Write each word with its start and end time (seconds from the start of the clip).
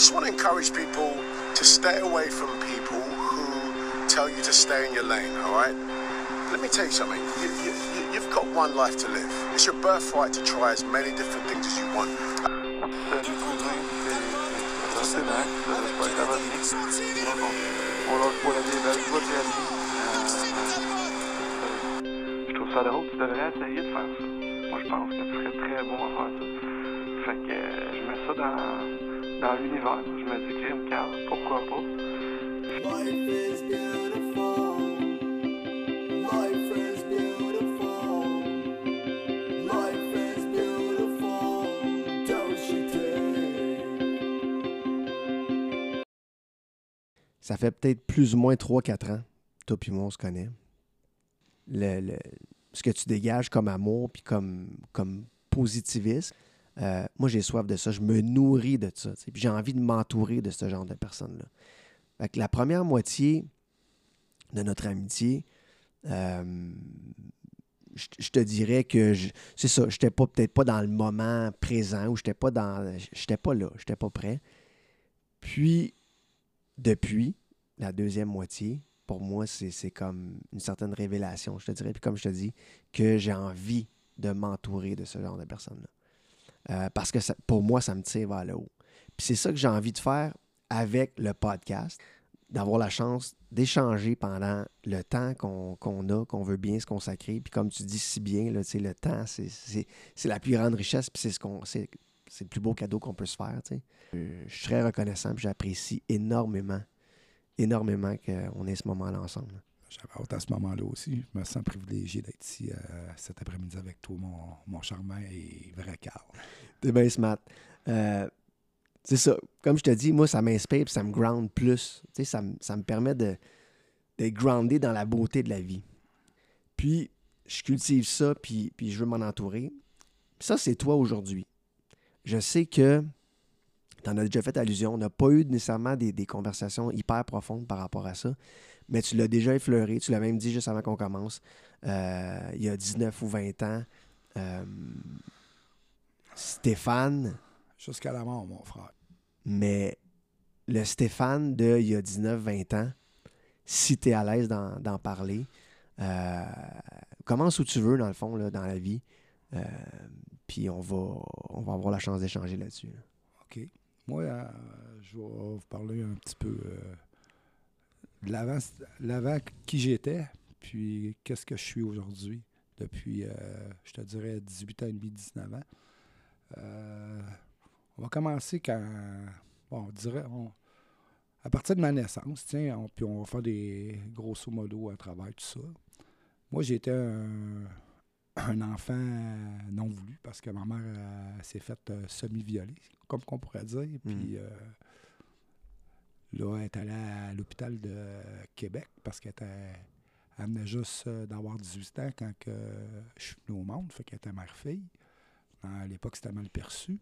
just 0.00 0.14
want 0.14 0.24
to 0.24 0.32
encourage 0.32 0.72
people 0.72 1.12
to 1.54 1.62
stay 1.62 1.98
away 2.00 2.26
from 2.30 2.48
people 2.72 3.02
who 3.28 4.08
tell 4.08 4.30
you 4.30 4.40
to 4.42 4.50
stay 4.50 4.88
in 4.88 4.94
your 4.94 5.04
lane, 5.04 5.28
all 5.44 5.52
right? 5.52 5.76
Let 6.50 6.62
me 6.62 6.68
tell 6.68 6.86
you 6.86 6.90
something. 6.90 7.20
You, 7.36 7.52
you, 7.60 7.72
you, 7.92 8.02
you've 8.14 8.30
got 8.32 8.46
one 8.56 8.74
life 8.74 8.96
to 8.96 9.08
live. 9.08 9.30
It's 9.52 9.66
your 9.66 9.74
birthright 9.74 10.32
to 10.32 10.42
try 10.42 10.72
as 10.72 10.82
many 10.84 11.10
different 11.10 11.46
things 11.50 11.66
as 11.66 11.78
you 11.78 11.84
want. 11.94 12.08
Je 22.48 22.54
trouve 22.54 22.72
ça 22.72 22.82
drôle, 22.84 23.04
tu 23.10 23.16
devrais 23.18 23.52
essayer 23.54 23.82
de 23.82 23.92
faire 23.92 24.08
ça. 24.16 24.24
Moi, 24.70 24.78
je 24.82 24.88
pense 24.88 25.10
que 25.10 25.22
tu 25.28 25.36
serais 25.36 25.52
très 25.60 25.84
bon 25.84 25.96
à 25.96 26.10
faire 26.16 26.32
ça. 26.38 26.44
Fait 27.26 27.36
que 27.46 27.52
euh, 27.52 27.92
je 27.92 28.00
mets 28.08 28.20
ça 28.26 28.32
dans, 28.34 28.99
dans 29.40 29.54
l'univers. 29.54 30.02
Je 30.04 30.24
me 30.24 30.36
dis, 30.46 30.60
Jim, 30.66 30.88
Carl, 30.88 31.10
pourquoi 31.28 31.60
pas? 31.68 31.82
Life 32.82 33.28
is 33.28 33.62
beautiful. 33.68 34.78
Life 36.22 36.76
is 36.76 37.02
beautiful. 37.04 38.24
Life 39.66 40.14
is 40.14 40.44
beautiful. 40.46 41.66
Don't 42.26 42.58
you 42.68 42.88
think? 42.90 43.00
Ça 47.40 47.56
fait 47.56 47.70
peut-être 47.70 48.06
plus 48.06 48.34
ou 48.34 48.38
moins 48.38 48.54
3-4 48.54 49.12
ans, 49.12 49.22
toi 49.66 49.76
puis 49.76 49.90
moi, 49.90 50.04
on 50.04 50.10
se 50.10 50.18
connaît. 50.18 50.50
Le, 51.66 52.00
le- 52.00 52.18
ce 52.72 52.82
que 52.82 52.90
tu 52.90 53.04
dégages 53.06 53.48
comme 53.48 53.68
amour 53.68 54.10
puis 54.10 54.22
comme, 54.22 54.76
comme 54.92 55.24
positivisme, 55.50 56.34
euh, 56.80 57.06
moi, 57.18 57.28
j'ai 57.28 57.42
soif 57.42 57.66
de 57.66 57.76
ça. 57.76 57.90
Je 57.90 58.00
me 58.00 58.20
nourris 58.20 58.78
de 58.78 58.90
ça. 58.94 59.12
Puis 59.32 59.42
j'ai 59.42 59.48
envie 59.48 59.74
de 59.74 59.80
m'entourer 59.80 60.40
de 60.40 60.50
ce 60.50 60.68
genre 60.68 60.84
de 60.84 60.94
personnes-là. 60.94 61.44
Fait 62.18 62.28
que 62.28 62.38
la 62.38 62.48
première 62.48 62.84
moitié 62.84 63.46
de 64.52 64.62
notre 64.62 64.86
amitié, 64.86 65.44
euh, 66.06 66.72
je, 67.94 68.30
te 68.30 68.40
dirais 68.40 68.84
que 68.84 69.14
c'est 69.56 69.68
ça, 69.68 69.82
je 69.88 69.94
n'étais 69.94 70.10
peut-être 70.10 70.52
pas 70.52 70.64
dans 70.64 70.80
le 70.80 70.88
moment 70.88 71.50
présent 71.60 72.06
ou 72.08 72.16
je 72.16 72.20
n'étais 72.20 72.34
pas 72.34 72.50
dans. 72.50 72.96
J'étais 73.12 73.36
pas 73.36 73.54
là, 73.54 73.70
je 73.74 73.80
n'étais 73.80 73.96
pas 73.96 74.10
prêt. 74.10 74.40
Puis, 75.40 75.94
depuis 76.78 77.34
la 77.78 77.92
deuxième 77.92 78.28
moitié, 78.28 78.82
pour 79.06 79.20
moi, 79.20 79.46
c'est 79.46 79.90
comme 79.90 80.40
une 80.52 80.60
certaine 80.60 80.94
révélation, 80.94 81.58
je 81.58 81.66
te 81.66 81.72
dirais. 81.72 81.92
Puis 81.92 82.00
comme 82.00 82.16
je 82.16 82.22
te 82.22 82.28
dis, 82.28 82.52
que 82.92 83.18
j'ai 83.18 83.32
envie 83.32 83.88
de 84.18 84.30
m'entourer 84.30 84.94
de 84.94 85.04
ce 85.04 85.20
genre 85.20 85.36
de 85.36 85.44
personnes-là. 85.44 85.88
Euh, 86.68 86.90
parce 86.90 87.10
que 87.10 87.18
pour 87.46 87.62
moi, 87.62 87.80
ça 87.80 87.94
me 87.94 88.02
tire 88.02 88.28
vers 88.28 88.44
le 88.44 88.54
haut. 88.54 88.70
Puis 89.16 89.26
c'est 89.28 89.34
ça 89.34 89.50
que 89.50 89.56
j'ai 89.56 89.68
envie 89.68 89.92
de 89.92 89.98
faire 89.98 90.36
avec 90.68 91.18
le 91.18 91.32
podcast, 91.32 91.98
d'avoir 92.50 92.78
la 92.78 92.90
chance 92.90 93.34
d'échanger 93.50 94.14
pendant 94.14 94.64
le 94.84 95.02
temps 95.02 95.34
qu'on 95.34 96.08
a, 96.08 96.24
qu'on 96.26 96.42
veut 96.42 96.56
bien 96.56 96.78
se 96.78 96.86
consacrer. 96.86 97.40
Puis 97.40 97.50
comme 97.50 97.70
tu 97.70 97.82
dis 97.84 97.98
si 97.98 98.20
bien, 98.20 98.50
là, 98.52 98.60
le 98.74 98.94
temps, 98.94 99.24
c'est- 99.26 99.86
la 100.24 100.38
plus 100.38 100.52
grande 100.52 100.74
richesse, 100.74 101.10
puis 101.10 101.20
c'est 101.20 101.30
ce 101.30 101.38
qu'on 101.38 101.64
c'est 101.64 101.88
le 102.42 102.46
plus 102.48 102.60
beau 102.60 102.74
cadeau 102.74 103.00
qu'on 103.00 103.14
peut 103.14 103.26
se 103.26 103.36
faire. 103.36 103.60
Euh, 104.14 104.44
Je 104.46 104.54
suis 104.54 104.64
très 104.66 104.82
reconnaissant, 104.84 105.32
j'apprécie 105.36 106.02
énormément, 106.08 106.80
énormément 107.58 108.14
qu'on 108.24 108.66
ait 108.66 108.76
ce 108.76 108.86
moment-là 108.86 109.20
ensemble. 109.20 109.60
J'avais 109.90 110.22
hâte 110.22 110.32
à 110.32 110.40
ce 110.40 110.52
moment-là 110.52 110.84
aussi. 110.84 111.24
Je 111.34 111.38
me 111.38 111.44
sens 111.44 111.62
privilégié 111.64 112.22
d'être 112.22 112.44
ici 112.44 112.70
euh, 112.70 113.08
cet 113.16 113.42
après-midi 113.42 113.76
avec 113.76 114.00
toi, 114.00 114.16
mon, 114.18 114.54
mon 114.66 114.80
charmant 114.82 115.18
et 115.18 115.72
vrai 115.76 115.96
Carl. 116.00 116.24
T'es 116.80 116.92
bien 116.92 117.08
smart. 117.08 117.38
Euh, 117.88 118.28
c'est 119.02 119.16
ça. 119.16 119.36
Comme 119.62 119.76
je 119.76 119.82
te 119.82 119.90
dis, 119.90 120.12
moi, 120.12 120.28
ça 120.28 120.42
m'inspire 120.42 120.84
puis 120.84 120.94
ça 120.94 121.02
me 121.02 121.10
ground 121.10 121.50
plus. 121.50 122.02
Tu 122.14 122.22
sais, 122.22 122.24
ça, 122.24 122.40
me- 122.40 122.54
ça 122.60 122.76
me 122.76 122.82
permet 122.84 123.14
de, 123.16 123.36
d'être 124.16 124.34
groundé 124.34 124.78
dans 124.78 124.92
la 124.92 125.04
beauté 125.04 125.42
de 125.42 125.48
la 125.48 125.60
vie. 125.60 125.82
Puis, 126.76 127.10
je 127.46 127.62
cultive 127.62 128.06
ça, 128.06 128.34
puis, 128.36 128.72
puis 128.76 128.92
je 128.92 129.00
veux 129.00 129.06
m'en 129.06 129.16
entourer. 129.26 129.72
Ça, 130.38 130.56
c'est 130.56 130.76
toi 130.76 130.94
aujourd'hui. 130.94 131.46
Je 132.24 132.38
sais 132.38 132.64
que 132.66 133.02
tu 134.04 134.08
en 134.10 134.16
as 134.18 134.24
déjà 134.24 134.40
fait 134.40 134.56
allusion. 134.56 134.94
On 134.94 134.98
n'a 134.98 135.10
pas 135.10 135.30
eu 135.30 135.44
nécessairement 135.44 135.96
des, 135.96 136.12
des 136.12 136.26
conversations 136.26 136.90
hyper 136.92 137.24
profondes 137.24 137.66
par 137.66 137.78
rapport 137.78 138.06
à 138.06 138.14
ça, 138.14 138.34
mais 138.90 139.00
tu 139.02 139.16
l'as 139.16 139.28
déjà 139.28 139.54
effleuré. 139.54 139.98
Tu 140.00 140.10
l'as 140.10 140.20
même 140.20 140.36
dit 140.38 140.52
juste 140.52 140.68
avant 140.68 140.82
qu'on 140.82 140.96
commence. 140.96 141.40
Euh, 141.86 142.50
il 142.54 142.62
y 142.62 142.68
a 142.68 142.76
19 142.76 143.22
ou 143.22 143.26
20 143.28 143.62
ans. 143.62 143.82
euh, 144.36 144.64
Stéphane, 146.34 147.36
Jusqu'à 147.78 148.12
la 148.12 148.24
mort, 148.24 148.46
mon 148.46 148.62
frère. 148.64 148.92
mais 149.44 149.96
le 150.68 150.84
Stéphane 150.84 151.56
de 151.56 151.78
il 151.78 151.86
y 151.88 151.96
a 151.96 152.02
19-20 152.02 152.74
ans, 152.76 152.92
si 153.64 153.96
tu 153.96 154.10
es 154.10 154.12
à 154.12 154.22
l'aise 154.24 154.48
d'en 154.48 154.98
parler, 154.98 155.46
euh, 156.00 156.44
commence 157.24 157.58
où 157.58 157.64
tu 157.64 157.80
veux, 157.80 157.96
dans 157.98 158.06
le 158.06 158.12
fond, 158.12 158.36
là, 158.36 158.50
dans 158.50 158.64
la 158.66 158.78
vie. 158.78 159.02
Euh, 159.54 159.62
Puis 160.46 160.68
on 160.70 160.80
va, 160.80 160.96
on 161.50 161.60
va 161.62 161.72
avoir 161.74 161.90
la 161.90 161.98
chance 161.98 162.20
d'échanger 162.20 162.56
là-dessus. 162.56 162.88
là. 162.88 163.00
OK. 163.42 163.60
Moi, 164.06 164.22
euh, 164.22 164.44
je 165.00 165.16
vais 165.16 165.22
vous 165.24 165.60
parler 165.68 166.02
un 166.02 166.14
petit 166.14 166.36
peu 166.36 166.58
l'avant, 168.26 169.38
qui 169.66 169.78
j'étais, 169.78 170.26
puis 170.58 171.16
qu'est-ce 171.24 171.46
que 171.46 171.56
je 171.56 171.62
suis 171.62 171.82
aujourd'hui, 171.82 172.42
depuis, 172.78 173.24
euh, 173.24 173.32
je 173.84 173.92
te 173.92 174.00
dirais, 174.00 174.40
18 174.40 174.82
ans 174.82 174.86
et 174.86 174.92
demi, 174.92 175.10
19 175.10 175.52
ans. 175.54 175.62
Euh, 176.58 177.20
on 177.98 178.02
va 178.02 178.08
commencer 178.08 178.60
quand, 178.60 178.82
bon, 179.70 179.86
on 179.88 179.92
dirait, 179.92 180.24
on- 180.30 180.52
à 181.42 181.50
partir 181.50 181.76
de 181.76 181.80
ma 181.80 181.92
naissance, 181.92 182.44
tiens, 182.46 182.78
on- 182.78 182.88
puis 182.88 183.04
on 183.04 183.20
va 183.20 183.26
faire 183.26 183.42
des 183.42 184.00
grosso 184.12 184.50
modo 184.50 184.90
à 184.90 184.96
travers 184.96 185.26
tout 185.34 185.44
ça. 185.44 185.60
Moi, 186.50 186.62
j'étais 186.62 186.90
un, 186.90 187.64
un 188.36 188.60
enfant 188.62 188.96
non 189.70 189.88
voulu 189.88 190.18
parce 190.22 190.40
que 190.40 190.50
ma 190.50 190.64
mère 190.64 190.78
euh, 190.82 191.38
s'est 191.42 191.60
faite 191.60 191.92
semi-violer, 192.08 192.74
comme 193.06 193.22
qu'on 193.24 193.38
pourrait 193.38 193.64
dire. 193.64 193.88
Puis 194.02 194.36
euh, 194.36 194.48
là, 196.32 196.56
elle 196.58 196.64
est 196.64 196.76
allée 196.76 196.90
à 196.90 197.32
l'hôpital 197.34 197.80
de 197.80 198.20
Québec 198.54 198.88
parce 199.02 199.20
qu'elle 199.20 199.34
venait 200.38 200.66
juste 200.66 201.06
euh, 201.06 201.26
d'avoir 201.26 201.56
18 201.56 201.98
ans 201.98 202.10
quand 202.16 202.32
je 203.16 203.22
suis 203.22 203.36
venu 203.46 203.60
au 203.60 203.64
monde. 203.64 203.92
Fait 203.92 204.04
qu'elle 204.04 204.18
était 204.18 204.32
mère-fille. 204.32 204.84
À 205.62 205.86
l'époque, 205.86 206.16
c'était 206.16 206.32
mal 206.32 206.48
perçu. 206.48 206.98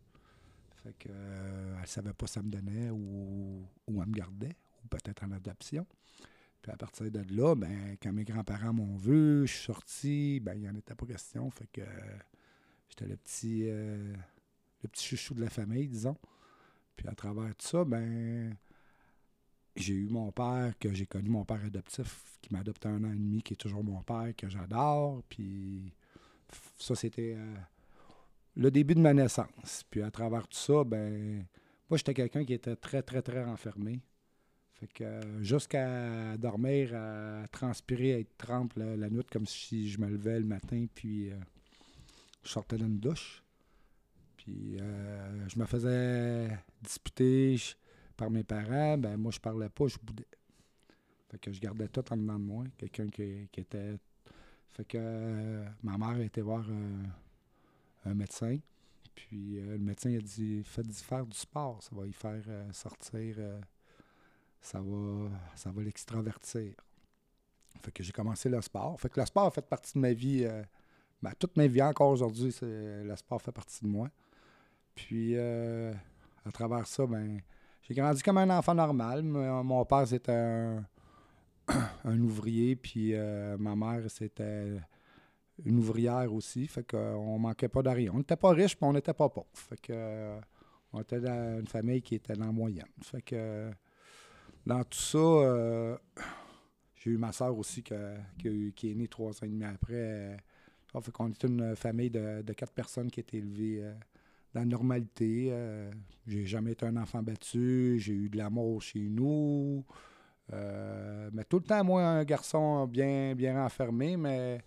Fait 0.82 0.94
que, 0.98 1.08
euh, 1.10 1.76
elle 1.80 1.86
savait 1.86 2.12
pas 2.12 2.26
ça 2.26 2.42
me 2.42 2.50
donnait 2.50 2.90
ou, 2.90 3.66
ou 3.86 4.02
elle 4.02 4.08
me 4.08 4.14
gardait, 4.14 4.56
ou 4.84 4.88
peut-être 4.88 5.24
en 5.24 5.32
adoption. 5.32 5.86
Puis 6.62 6.72
à 6.72 6.76
partir 6.76 7.10
de 7.10 7.22
là, 7.34 7.54
ben, 7.54 7.96
quand 8.02 8.12
mes 8.12 8.24
grands-parents 8.24 8.72
m'ont 8.72 8.96
vu, 8.96 9.46
je 9.46 9.52
suis 9.52 9.64
sorti, 9.64 10.40
ben, 10.40 10.54
il 10.54 10.60
n'y 10.60 10.68
en 10.68 10.74
était 10.74 10.94
pas 10.94 11.06
question. 11.06 11.50
Fait 11.50 11.68
que 11.72 11.82
j'étais 12.88 13.06
le 13.06 13.16
petit, 13.16 13.64
euh, 13.68 14.14
le 14.82 14.88
petit 14.88 15.06
chouchou 15.06 15.34
de 15.34 15.40
la 15.40 15.50
famille, 15.50 15.88
disons. 15.88 16.16
Puis 16.96 17.06
à 17.06 17.14
travers 17.14 17.54
tout 17.54 17.66
ça, 17.66 17.84
ben, 17.84 18.56
j'ai 19.82 19.94
eu 19.94 20.08
mon 20.08 20.30
père, 20.30 20.72
que 20.78 20.92
j'ai 20.92 21.06
connu 21.06 21.28
mon 21.28 21.44
père 21.44 21.64
adoptif, 21.64 22.38
qui 22.40 22.52
m'a 22.52 22.60
adopté 22.60 22.88
un 22.88 23.02
an 23.04 23.12
et 23.12 23.16
demi, 23.16 23.42
qui 23.42 23.54
est 23.54 23.56
toujours 23.56 23.84
mon 23.84 24.02
père, 24.02 24.32
que 24.36 24.48
j'adore. 24.48 25.22
Puis 25.28 25.92
ça, 26.78 26.94
c'était 26.94 27.34
euh, 27.36 27.54
le 28.56 28.70
début 28.70 28.94
de 28.94 29.00
ma 29.00 29.14
naissance. 29.14 29.84
Puis 29.90 30.02
à 30.02 30.10
travers 30.10 30.46
tout 30.48 30.56
ça, 30.56 30.84
ben, 30.84 31.44
moi, 31.90 31.96
j'étais 31.96 32.14
quelqu'un 32.14 32.44
qui 32.44 32.54
était 32.54 32.76
très, 32.76 33.02
très, 33.02 33.22
très 33.22 33.44
renfermé. 33.44 34.00
Fait 34.74 34.86
que 34.86 35.04
euh, 35.04 35.42
jusqu'à 35.42 36.36
dormir, 36.36 36.94
à 36.94 37.46
transpirer, 37.48 38.14
à 38.14 38.18
être 38.20 38.36
trempe 38.36 38.74
la, 38.76 39.10
nuit, 39.10 39.24
comme 39.30 39.46
si 39.46 39.88
je 39.90 40.00
me 40.00 40.08
levais 40.08 40.38
le 40.38 40.46
matin, 40.46 40.86
puis 40.94 41.30
euh, 41.30 41.36
je 42.44 42.50
sortais 42.50 42.76
d'une 42.76 42.98
douche. 42.98 43.42
Puis 44.36 44.78
je 44.78 45.58
me 45.58 45.66
faisais 45.66 46.48
disputer 46.80 47.56
par 48.18 48.30
mes 48.30 48.44
parents. 48.44 48.98
Ben 48.98 49.16
moi, 49.16 49.32
je 49.32 49.40
parlais 49.40 49.70
pas, 49.70 49.86
je 49.86 49.96
boudais. 50.02 50.26
Fait 51.30 51.38
que 51.38 51.52
je 51.52 51.60
gardais 51.60 51.88
tout 51.88 52.04
en 52.12 52.16
dedans 52.18 52.38
de 52.38 52.44
moi. 52.44 52.64
Quelqu'un 52.76 53.08
qui, 53.08 53.48
était. 53.56 53.96
Fait 54.68 54.84
que 54.84 54.98
euh, 55.00 55.66
ma 55.82 55.96
mère 55.96 56.20
été 56.20 56.42
voir 56.42 56.66
un, 56.70 58.10
un 58.10 58.14
médecin. 58.14 58.58
Puis 59.14 59.58
euh, 59.58 59.72
le 59.72 59.78
médecin 59.78 60.14
a 60.14 60.20
dit 60.20 60.62
Faites 60.64 60.92
faire 60.92 61.24
du 61.26 61.36
sport, 61.36 61.82
ça 61.82 61.90
va 61.94 62.06
y 62.06 62.12
faire 62.12 62.42
euh, 62.48 62.72
sortir. 62.72 63.36
euh, 63.38 63.60
ça 64.60 64.80
va, 64.80 65.30
ça 65.54 65.70
va 65.70 65.82
l'extravertir. 65.82 66.74
Fait 67.80 67.92
que 67.92 68.02
j'ai 68.02 68.12
commencé 68.12 68.48
le 68.48 68.60
sport. 68.60 69.00
Fait 69.00 69.08
que 69.08 69.20
le 69.20 69.26
sport 69.26 69.46
a 69.46 69.50
fait 69.52 69.66
partie 69.66 69.94
de 69.94 70.00
ma 70.00 70.12
vie. 70.12 70.44
euh, 70.44 70.62
ben, 71.22 71.32
toute 71.38 71.56
ma 71.56 71.66
vie, 71.66 71.82
encore 71.82 72.10
aujourd'hui, 72.10 72.54
le 72.62 73.16
sport 73.16 73.40
fait 73.42 73.52
partie 73.52 73.84
de 73.84 73.88
moi. 73.88 74.08
Puis, 74.94 75.32
euh, 75.36 75.92
à 76.44 76.52
travers 76.52 76.86
ça, 76.86 77.06
ben, 77.06 77.40
j'ai 77.88 77.94
grandi 77.94 78.22
comme 78.22 78.38
un 78.38 78.50
enfant 78.58 78.74
normal. 78.74 79.22
Mon 79.22 79.64
mon 79.64 79.84
père, 79.84 80.06
c'était 80.06 80.32
un, 82.04 82.20
ouvrier, 82.20 82.76
puis 82.76 83.14
euh, 83.14 83.56
ma 83.58 83.74
mère, 83.74 84.10
c'était 84.10 84.78
une 85.64 85.78
ouvrière 85.78 86.32
aussi. 86.32 86.66
Fait 86.66 86.84
qu'on 86.84 87.38
manquait 87.38 87.68
pas 87.68 87.82
de 87.82 87.90
rien. 87.90 88.10
On 88.14 88.18
n'était 88.18 88.36
pas 88.36 88.50
riches, 88.50 88.76
mais 88.80 88.86
on 88.88 88.92
n'était 88.92 89.14
pas 89.14 89.28
pauvres. 89.28 89.46
Fait 89.54 89.80
que, 89.80 89.92
euh, 89.94 90.40
On 90.92 91.00
était 91.00 91.20
dans 91.20 91.60
une 91.60 91.66
famille 91.66 92.02
qui 92.02 92.16
était 92.16 92.34
dans 92.34 92.46
la 92.46 92.52
moyenne. 92.52 92.86
Fait 93.02 93.22
que 93.22 93.34
euh, 93.36 93.70
dans 94.66 94.84
tout 94.84 94.98
ça, 94.98 95.18
euh, 95.18 95.96
j'ai 96.96 97.10
eu 97.10 97.16
ma 97.18 97.32
soeur 97.32 97.56
aussi 97.56 97.82
qui, 97.82 97.94
est 97.94 98.94
née 98.94 99.08
trois 99.08 99.32
ans 99.32 99.46
et 99.46 99.48
demi 99.48 99.64
après. 99.64 99.94
euh, 99.94 100.36
fait 101.00 101.10
qu'on 101.10 101.28
était 101.28 101.48
une 101.48 101.74
famille 101.76 102.10
de, 102.10 102.42
quatre 102.54 102.72
personnes 102.72 103.10
qui 103.10 103.20
étaient 103.20 103.38
élevées 103.38 103.80
euh, 103.82 103.94
la 104.54 104.64
normalité. 104.64 105.48
euh, 105.50 105.90
j'ai 106.26 106.46
jamais 106.46 106.72
été 106.72 106.86
un 106.86 106.96
enfant 106.96 107.22
battu. 107.22 107.98
J'ai 107.98 108.12
eu 108.12 108.28
de 108.28 108.36
l'amour 108.36 108.82
chez 108.82 109.08
nous. 109.08 109.84
Euh, 110.52 111.30
mais 111.32 111.44
tout 111.44 111.58
le 111.58 111.64
temps, 111.64 111.82
moi, 111.84 112.02
un 112.02 112.24
garçon 112.24 112.86
bien, 112.86 113.34
bien 113.34 113.62
renfermé, 113.62 114.16
mais 114.16 114.60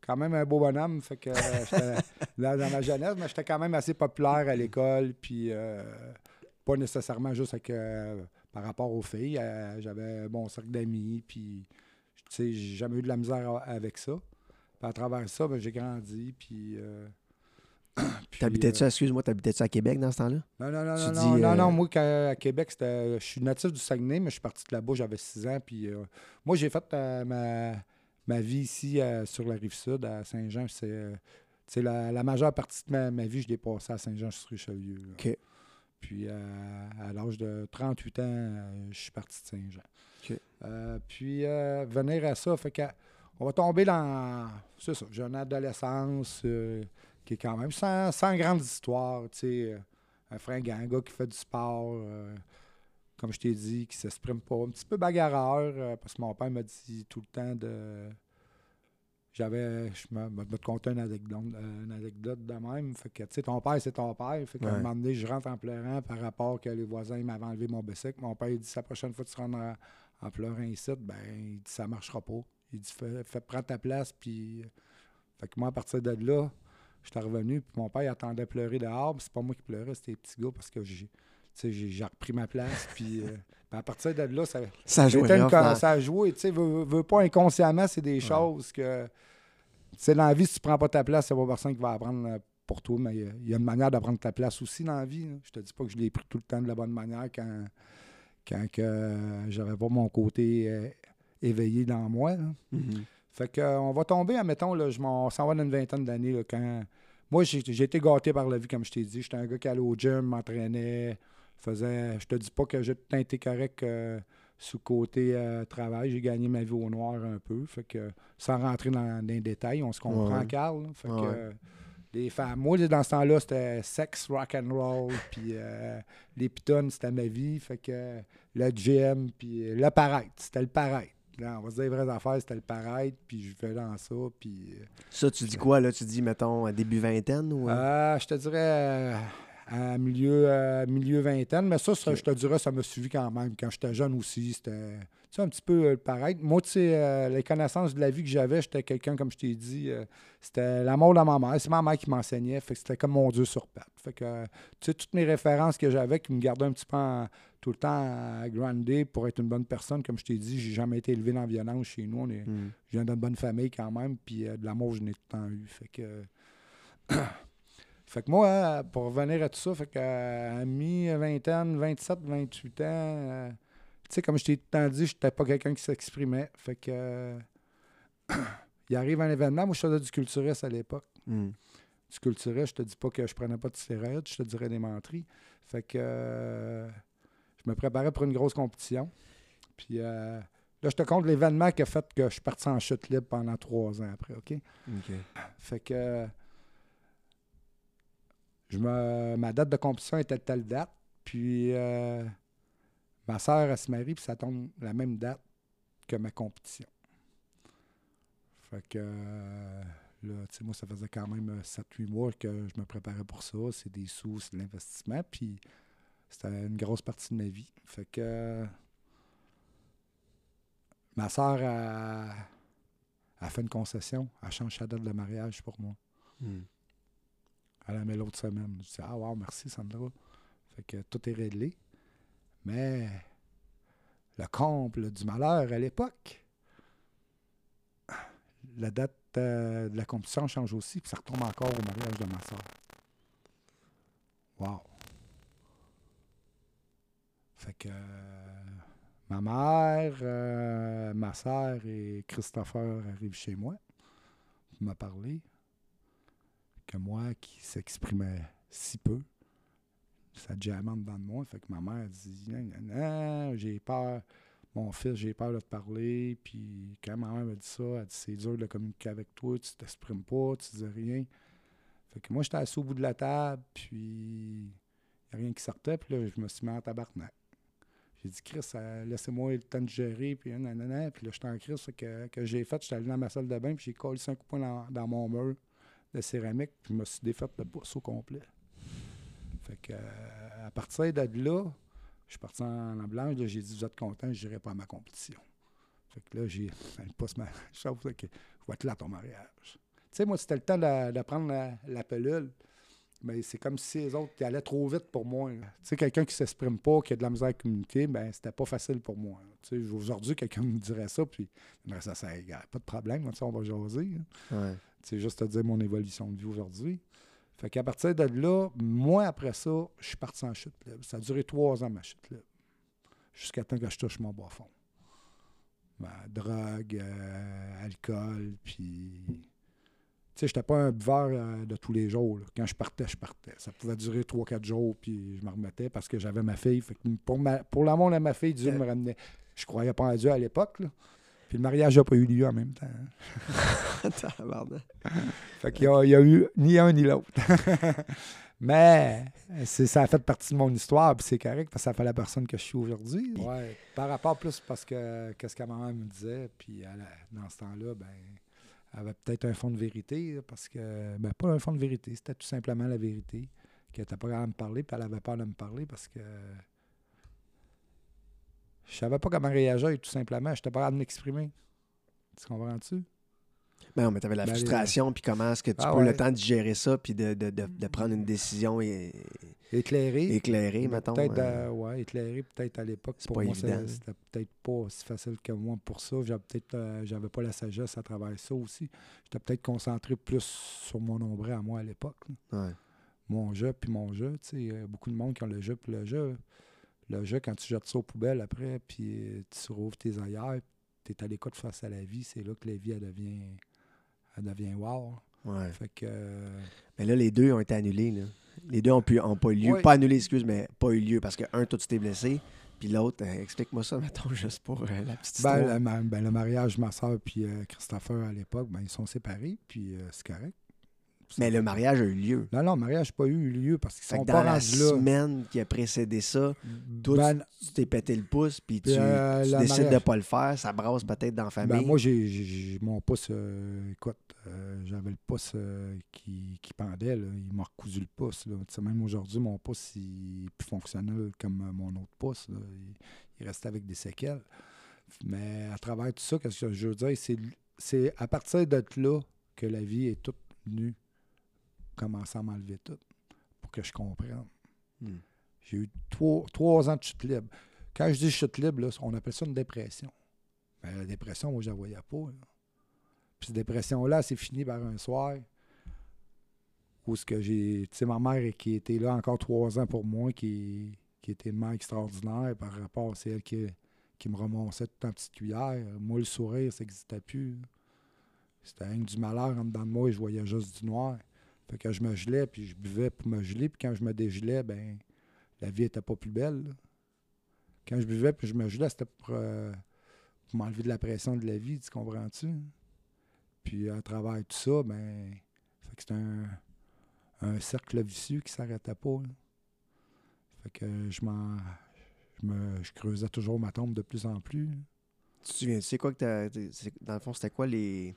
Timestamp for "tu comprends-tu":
372.38-373.02, 491.80-492.48